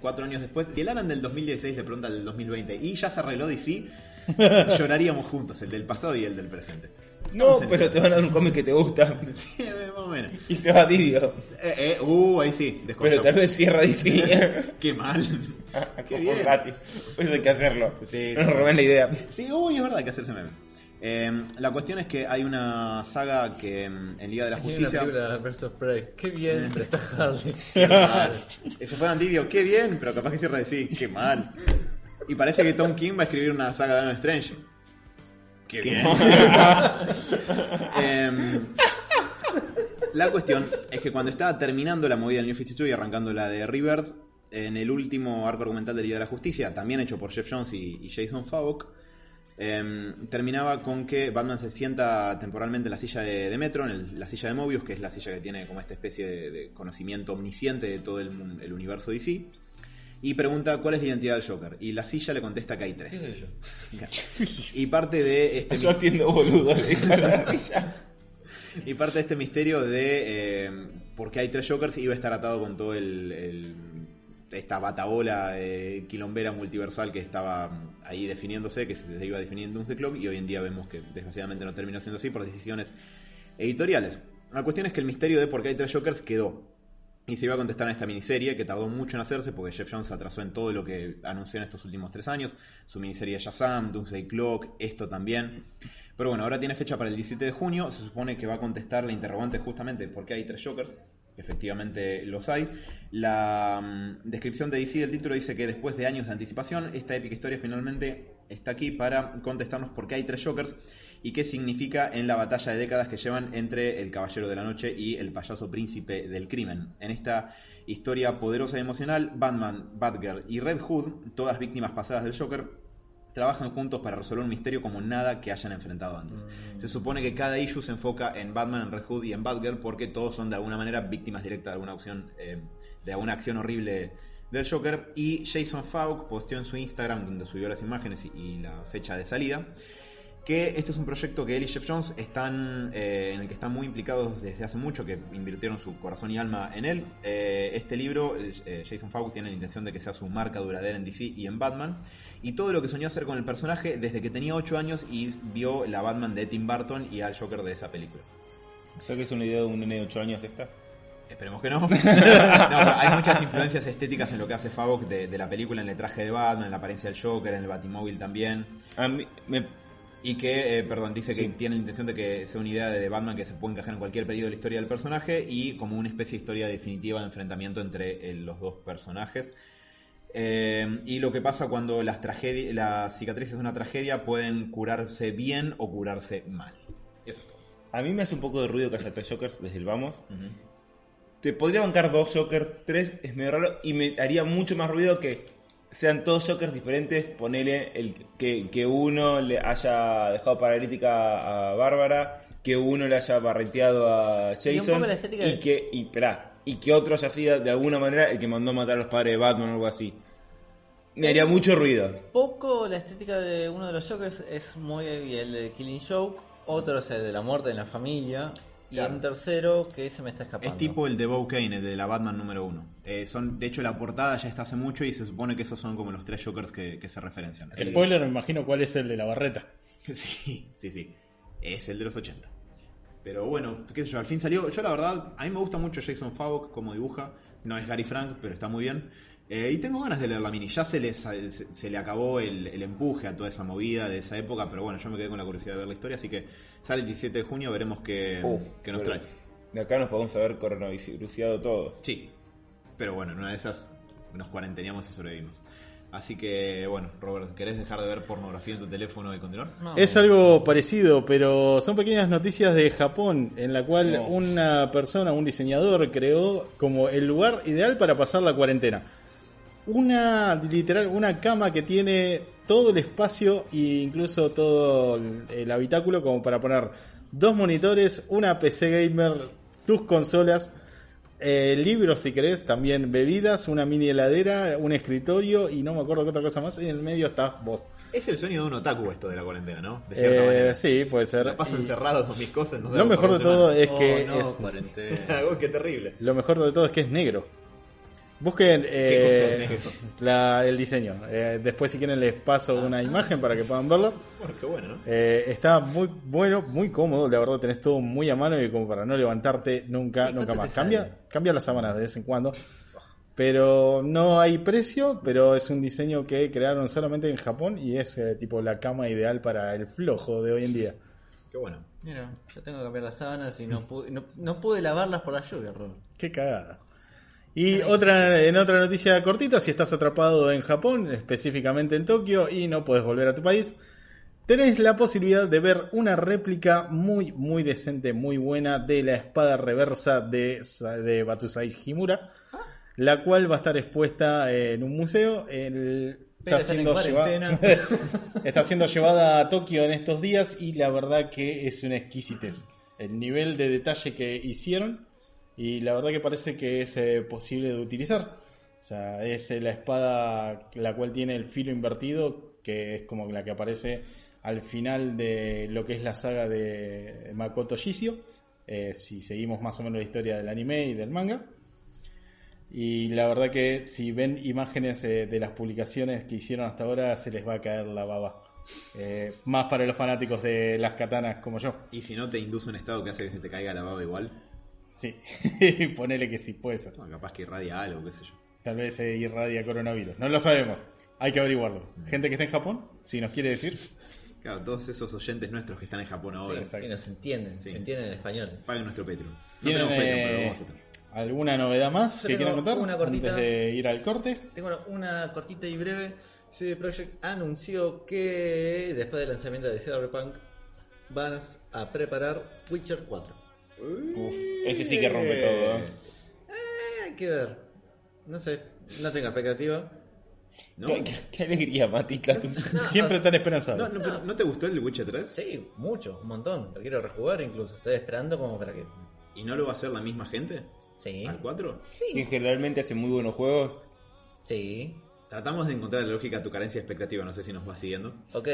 [0.00, 3.10] Cuatro años después, si el Alan del 2016 le pregunta al del 2020 y ya
[3.10, 3.84] se arregló DC,
[4.78, 6.90] lloraríamos juntos, el del pasado y el del presente.
[7.32, 9.20] No, pero te van a dar un cómic que te gusta.
[9.34, 10.32] Sí, más o menos.
[10.48, 11.34] Y se va tibio.
[11.62, 14.74] Eh, eh, uh, ahí sí, Pero tal vez cierra DC.
[14.80, 15.22] Qué mal.
[16.08, 16.38] Qué Como bien.
[16.38, 16.74] gratis.
[17.18, 17.92] Eso hay que hacerlo.
[18.04, 19.10] Sí, no nos roben la idea.
[19.30, 20.50] Sí, uy, es verdad, hay que hacerse meme.
[21.00, 24.62] Eh, la cuestión es que hay una saga que mm, en Liga de la Hay
[24.62, 25.00] una Justicia.
[25.00, 26.08] película Prey.
[26.16, 27.54] Qué bien, pero está Harley.
[27.74, 28.32] Qué mal.
[28.80, 31.50] Ese fue Andidio, qué bien, pero capaz que cierra de sí, qué mal.
[32.28, 34.54] Y parece que Tom King va a escribir una saga de Adam Strange.
[35.68, 36.06] Qué bien.
[37.98, 38.66] Em,
[40.14, 43.48] la cuestión es que cuando estaba terminando la movida del New 52 y arrancando la
[43.48, 44.14] de Rebirth,
[44.50, 47.72] en el último arco argumental de Liga de la Justicia, también hecho por Jeff Jones
[47.72, 48.86] y, y Jason Fabok,
[49.58, 53.90] em, terminaba con que Batman se sienta temporalmente en la silla de, de Metro, en
[53.90, 56.50] el- la silla de Mobius, que es la silla que tiene como esta especie de,
[56.50, 59.44] de conocimiento omnisciente de todo el, el universo DC,
[60.22, 61.76] y pregunta cuál es la identidad del Joker.
[61.80, 63.12] Y la silla le contesta que hay tres.
[63.12, 63.46] ¿Qué sé yo?
[64.80, 66.74] Y parte de este Yo atiendo boludo.
[68.84, 70.70] y parte de este misterio de eh,
[71.16, 73.74] por qué hay tres Jokers iba a estar atado con todo el, el-
[74.50, 79.86] esta batabola eh, quilombera multiversal que estaba mm, ahí definiéndose, que se iba definiendo un
[79.86, 82.92] ciclón y hoy en día vemos que desgraciadamente no terminó siendo así por decisiones
[83.58, 84.18] editoriales.
[84.52, 86.62] La cuestión es que el misterio de por qué hay tres Jokers quedó.
[87.28, 89.90] Y se iba a contestar en esta miniserie que tardó mucho en hacerse porque Jeff
[89.90, 92.54] Jones atrasó en todo lo que anunció en estos últimos tres años.
[92.86, 95.64] Su miniserie Shazam, Doomsday Clock, esto también.
[96.16, 97.90] Pero bueno, ahora tiene fecha para el 17 de junio.
[97.90, 100.92] Se supone que va a contestar la interrogante justamente por qué hay tres Jokers.
[101.36, 102.68] Efectivamente los hay.
[103.10, 107.14] La mm, descripción de DC del título dice que después de años de anticipación, esta
[107.14, 110.74] épica historia finalmente está aquí para contestarnos por qué hay tres Jokers
[111.22, 114.64] y qué significa en la batalla de décadas que llevan entre el Caballero de la
[114.64, 116.94] Noche y el payaso príncipe del crimen.
[117.00, 117.54] En esta
[117.86, 122.85] historia poderosa y emocional, Batman, Batgirl y Red Hood, todas víctimas pasadas del Joker,
[123.36, 126.42] trabajan juntos para resolver un misterio como nada que hayan enfrentado antes.
[126.80, 129.76] Se supone que cada issue se enfoca en Batman, en Red Hood y en Batgirl
[129.76, 132.56] porque todos son de alguna manera víctimas directas de alguna acción, eh,
[133.04, 134.12] de alguna acción horrible
[134.50, 135.12] del Joker.
[135.16, 139.18] Y Jason Fawk posteó en su Instagram, donde subió las imágenes y, y la fecha
[139.18, 139.66] de salida,
[140.46, 143.54] que este es un proyecto que él y Jeff Jones están eh, en el que
[143.54, 147.04] están muy implicados desde hace mucho, que invirtieron su corazón y alma en él.
[147.24, 150.96] Eh, este libro, eh, Jason Fawk tiene la intención de que sea su marca duradera
[150.96, 151.98] en DC y en Batman.
[152.42, 155.34] Y todo lo que soñó hacer con el personaje desde que tenía 8 años y
[155.52, 158.22] vio la Batman de Tim Burton y al Joker de esa película.
[159.00, 160.68] ¿Sabes que es una idea de un nene de 8 años esta?
[161.28, 161.88] Esperemos que no.
[161.90, 165.96] hay muchas influencias estéticas en lo que hace Favok de, de la película, en el
[165.96, 168.64] traje de Batman, en la apariencia del Joker, en el Batimóvil también.
[168.96, 169.66] A mí, me,
[170.28, 171.42] Y que, eh, perdón, dice Sí.
[171.42, 173.94] que tiene la intención de que sea una idea de Batman que se puede encajar
[173.94, 177.20] en cualquier periodo de la historia del personaje y como una especie de historia definitiva
[177.20, 179.54] de enfrentamiento entre eh, los dos personajes.
[180.34, 182.20] Eh, y lo que pasa cuando las,
[182.72, 186.74] las cicatrices de una tragedia pueden curarse bien o curarse mal.
[187.24, 187.56] Eso es todo.
[187.92, 190.18] a mí me hace un poco de ruido que haya tres Jokers desde el vamos.
[191.40, 195.20] Te podría bancar dos Jokers, tres es medio raro y me haría mucho más ruido
[195.20, 195.54] que
[195.96, 197.30] sean todos Jokers diferentes.
[197.30, 203.38] Ponele el, que, que uno le haya dejado paralítica a Bárbara, que uno le haya
[203.38, 207.70] barreteado a Jason la y de- que y, esperá, y que otro haya sido de
[207.70, 210.12] alguna manera el que mandó a matar a los padres de Batman o algo así.
[211.14, 212.10] Me haría mucho ruido.
[212.32, 216.98] Poco la estética de uno de los Jokers es muy el de Killing Joke, otro
[216.98, 218.52] es el de la muerte en la familia,
[218.90, 219.14] y Claro.
[219.14, 220.70] un tercero que se me está escapando.
[220.72, 222.86] Es tipo el de Bo Kane, el de la Batman número uno.
[223.04, 225.80] Eh, son, de hecho, la portada ya está hace mucho y se supone que esos
[225.80, 227.72] son como los tres Jokers que, que se referencian.
[227.72, 229.66] Así- Spoiler, me imagino cuál es el de la barreta.
[230.12, 231.14] Sí, sí, sí.
[231.60, 232.48] Es el de los 80.
[233.24, 234.68] Pero bueno, qué sé yo, al fin salió.
[234.70, 237.32] Yo la verdad, a mí me gusta mucho Jason Fawk como dibuja.
[237.64, 239.10] No es Gary Frank, pero está muy bien.
[239.48, 240.68] Eh, y tengo ganas de leer la mini.
[240.68, 244.18] Ya se le, se, se le acabó el, el empuje a toda esa movida de
[244.18, 246.28] esa época, pero bueno, yo me quedé con la curiosidad de ver la historia, así
[246.28, 246.46] que
[246.86, 249.20] sale el 17 de junio, veremos qué, Uf, qué nos trae.
[249.72, 251.98] De acá nos podemos haber coronavirusiado todos.
[252.02, 252.30] Sí,
[252.96, 253.88] pero bueno, en una de esas
[254.32, 255.54] nos cuarenteníamos y sobrevivimos.
[256.12, 259.68] Así que bueno, Robert, ¿querés dejar de ver pornografía en tu teléfono y continuar?
[259.82, 259.96] No.
[259.96, 264.28] Es algo parecido, pero son pequeñas noticias de Japón, en la cual No.
[264.28, 269.02] una persona, un diseñador, creó como el lugar ideal para pasar la cuarentena.
[269.86, 276.22] Una, literal, una cama que tiene todo el espacio e incluso todo el, el habitáculo
[276.22, 276.90] como para poner
[277.30, 279.34] dos monitores, una PC gamer,
[279.86, 280.72] tus consolas,
[281.38, 286.24] eh, libros si querés, también bebidas, una mini heladera, un escritorio y no me acuerdo
[286.24, 286.78] qué otra cosa más.
[286.78, 287.82] Y en el medio estás vos.
[288.12, 290.02] Es el sueño de un otaku esto de la cuarentena, ¿no?
[290.08, 290.74] De cierta Eh, manera.
[290.74, 291.46] sí, puede ser.
[291.46, 292.80] Me paso Y encerrado con mis cosas.
[292.80, 295.18] No lo mejor de todo es que Oh, no, es cuarentena.
[295.38, 296.14] Algo que terrible.
[296.18, 297.46] lo mejor de todo es que es negro.
[298.38, 299.90] Busquen eh, ¿Qué cosa es negro?
[300.20, 301.22] la- el diseño.
[301.28, 304.12] Eh, después si quieren les paso una imagen para que puedan verlo.
[304.38, 304.96] Bueno, qué bueno, ¿no?
[305.06, 308.86] Eh, está muy bueno, muy cómodo, la verdad tenés todo muy a mano y como
[308.86, 310.72] para no levantarte nunca, Sí, nunca ¿cuánto más.
[310.74, 312.52] Cambia, cambia las sábanas de vez en cuando.
[313.34, 318.16] Pero no hay precio, pero es un diseño que crearon solamente en Japón y es
[318.16, 320.94] eh, tipo la cama ideal para el flojo de hoy en día.
[321.50, 321.78] Qué bueno.
[322.02, 325.34] Mira, yo tengo que cambiar las sábanas y no pude, no, no pude lavarlas por
[325.34, 325.98] la lluvia, Robert.
[326.16, 326.78] Qué cagada.
[327.56, 332.68] Y otra, en otra noticia cortita, si estás atrapado en Japón, específicamente en Tokio, y
[332.68, 333.74] no puedes volver a tu país,
[334.44, 339.56] tenés la posibilidad de ver una réplica muy, muy decente, muy buena de la espada
[339.56, 340.60] reversa de,
[341.02, 342.30] de Batusai Himura,
[342.96, 345.48] la cual va a estar expuesta en un museo.
[345.48, 347.58] El- está, siendo llevada,
[348.44, 352.66] está siendo llevada a Tokio en estos días y la verdad que es una exquisitez.
[352.98, 355.06] El nivel de detalle que hicieron
[355.56, 358.40] y la verdad que parece que es eh, posible de utilizar.
[358.78, 363.30] O sea, es eh, la espada la cual tiene el filo invertido, que es como
[363.30, 364.02] la que aparece
[364.42, 368.16] al final de lo que es la saga de Makoto Shishio,
[368.66, 371.44] eh, si seguimos más o menos la historia del anime y del manga.
[372.70, 377.16] Y la verdad que si ven imágenes eh, de las publicaciones que hicieron hasta ahora,
[377.16, 378.42] se les va a caer la baba.
[378.98, 381.74] Eh, más para los fanáticos de las katanas como yo.
[381.92, 384.02] Y si no te induce un estado que hace que se te caiga la baba
[384.02, 384.30] igual,
[384.86, 385.14] Sí,
[385.96, 386.96] ponele que sí, puede ser.
[386.98, 388.34] no, capaz que irradia algo, qué sé yo.
[388.62, 390.18] Tal vez se irradia coronavirus.
[390.18, 390.84] No lo sabemos.
[391.18, 391.88] Hay que averiguarlo.
[392.06, 393.78] Gente que está en Japón, si nos quiere decir.
[394.42, 396.84] Claro, todos esos oyentes nuestros que están en Japón ahora, exacto.
[396.86, 397.70] Que nos entienden, Sí.
[397.72, 398.58] que entienden el español.
[398.64, 399.30] paguen nuestro Patreon.
[399.32, 400.82] No ¿Tienen tenemos Patreon, pero lo eh, vamos a tener.
[401.12, 403.30] alguna novedad más Yo que quieran contar una cortita.
[403.30, 404.40] antes de ir al corte?
[404.54, 406.14] Tengo una cortita y breve.
[406.50, 410.34] CD Projekt anunció que después del lanzamiento de Cyberpunk
[411.10, 411.40] van
[411.72, 413.45] a preparar Witcher 4.
[413.80, 414.34] Uf,
[414.66, 415.76] ese sí que rompe todo.
[415.78, 415.84] ¿eh?
[416.48, 417.58] Eh, hay que ver.
[418.26, 418.60] No sé,
[419.02, 419.90] no tengo expectativa.
[420.78, 420.86] ¿No?
[420.88, 422.54] Qué, qué- alegría, Mati, la tuya.
[422.72, 423.88] No, Siempre o- tan esperanzado.
[423.88, 425.30] No, no, ¿no te gustó el Witcher 3?
[425.30, 426.72] Sí, mucho, un montón.
[426.74, 427.76] Lo quiero rejugar incluso.
[427.76, 428.84] Estoy esperando como para que.
[429.34, 430.62] ¿Y no lo va a hacer la misma gente?
[430.96, 431.26] Sí.
[431.26, 431.82] ¿Al 4?
[432.14, 433.80] Que generalmente hace muy buenos juegos.
[434.44, 434.94] Sí.
[435.28, 437.76] Tratamos de encontrar la lógica a tu carencia de expectativa, no sé si nos va
[437.76, 438.14] siguiendo.
[438.32, 438.46] Ok,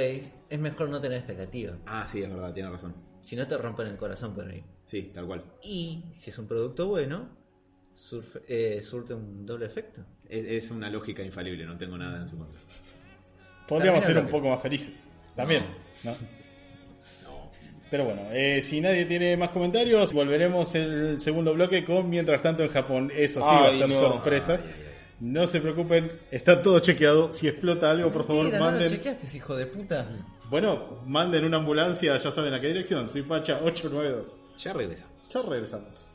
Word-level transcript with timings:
es 0.49 0.59
mejor 0.59 0.89
no 0.89 1.01
tener 1.01 1.18
expectativa. 1.18 1.77
Ah, 1.87 2.09
sí, 2.11 2.23
es 2.23 2.29
verdad, 2.31 2.53
tiene 2.53 2.70
razón. 2.70 2.95
Si 3.20 3.37
no 3.37 3.47
te 3.47 3.57
rompen 3.59 3.87
el 3.89 3.97
corazón 3.97 4.35
por 4.35 4.49
ahí. 4.49 4.64
Sí, 4.93 5.11
tal 5.14 5.24
cual. 5.26 5.43
Y 5.62 6.03
si 6.18 6.28
es 6.28 6.36
un 6.38 6.47
producto 6.47 6.86
bueno, 6.86 7.26
surfe- 7.97 8.43
eh, 8.47 8.82
surte 8.82 9.14
un 9.14 9.47
doble 9.47 9.64
efecto. 9.64 10.03
Es, 10.28 10.45
es 10.66 10.70
una 10.70 10.90
lógica 10.90 11.22
infalible, 11.22 11.64
no 11.64 11.78
tengo 11.78 11.97
nada 11.97 12.20
en 12.20 12.28
su 12.28 12.36
contra. 12.36 12.61
Podríamos 13.66 14.01
También 14.05 14.16
ser 14.18 14.24
un 14.26 14.30
poco 14.30 14.51
más 14.51 14.61
felices. 14.61 14.93
También. 15.34 15.64
¿no? 16.05 16.11
No. 16.11 17.51
Pero 17.90 18.05
bueno, 18.05 18.28
eh, 18.32 18.61
si 18.61 18.82
nadie 18.82 19.07
tiene 19.07 19.34
más 19.38 19.49
comentarios, 19.49 20.12
volveremos 20.12 20.74
el 20.74 21.18
segundo 21.22 21.55
bloque 21.55 21.86
con 21.86 22.11
Mientras 22.11 22.43
tanto 22.43 22.62
en 22.62 22.68
Japón. 22.68 23.11
Eso 23.16 23.40
sí 23.40 23.47
va 23.49 23.68
a 23.68 23.72
ser 23.72 23.88
no. 23.88 23.95
sorpresa. 23.95 24.55
Ay, 24.57 24.61
ay, 24.66 24.74
ay. 24.76 24.86
No 25.20 25.47
se 25.47 25.61
preocupen, 25.62 26.11
está 26.30 26.61
todo 26.61 26.80
chequeado. 26.80 27.32
Si 27.32 27.49
explota 27.49 27.90
algo, 27.90 28.12
por 28.12 28.26
favor, 28.26 28.45
Mira, 28.45 28.59
no 28.59 28.66
lo 28.66 28.70
manden. 28.72 28.90
chequeaste, 28.90 29.34
hijo 29.38 29.57
de 29.57 29.64
puta. 29.64 30.07
Bueno, 30.51 30.99
manden 31.07 31.47
una 31.47 31.57
ambulancia, 31.57 32.14
ya 32.18 32.30
saben 32.30 32.53
a 32.53 32.61
qué 32.61 32.66
dirección. 32.66 33.09
Soy 33.09 33.22
Pacha 33.22 33.59
892. 33.62 34.36
Ya 34.59 34.72
regresamos. 34.72 35.12
Ya 35.32 35.42
regresamos. 35.42 36.11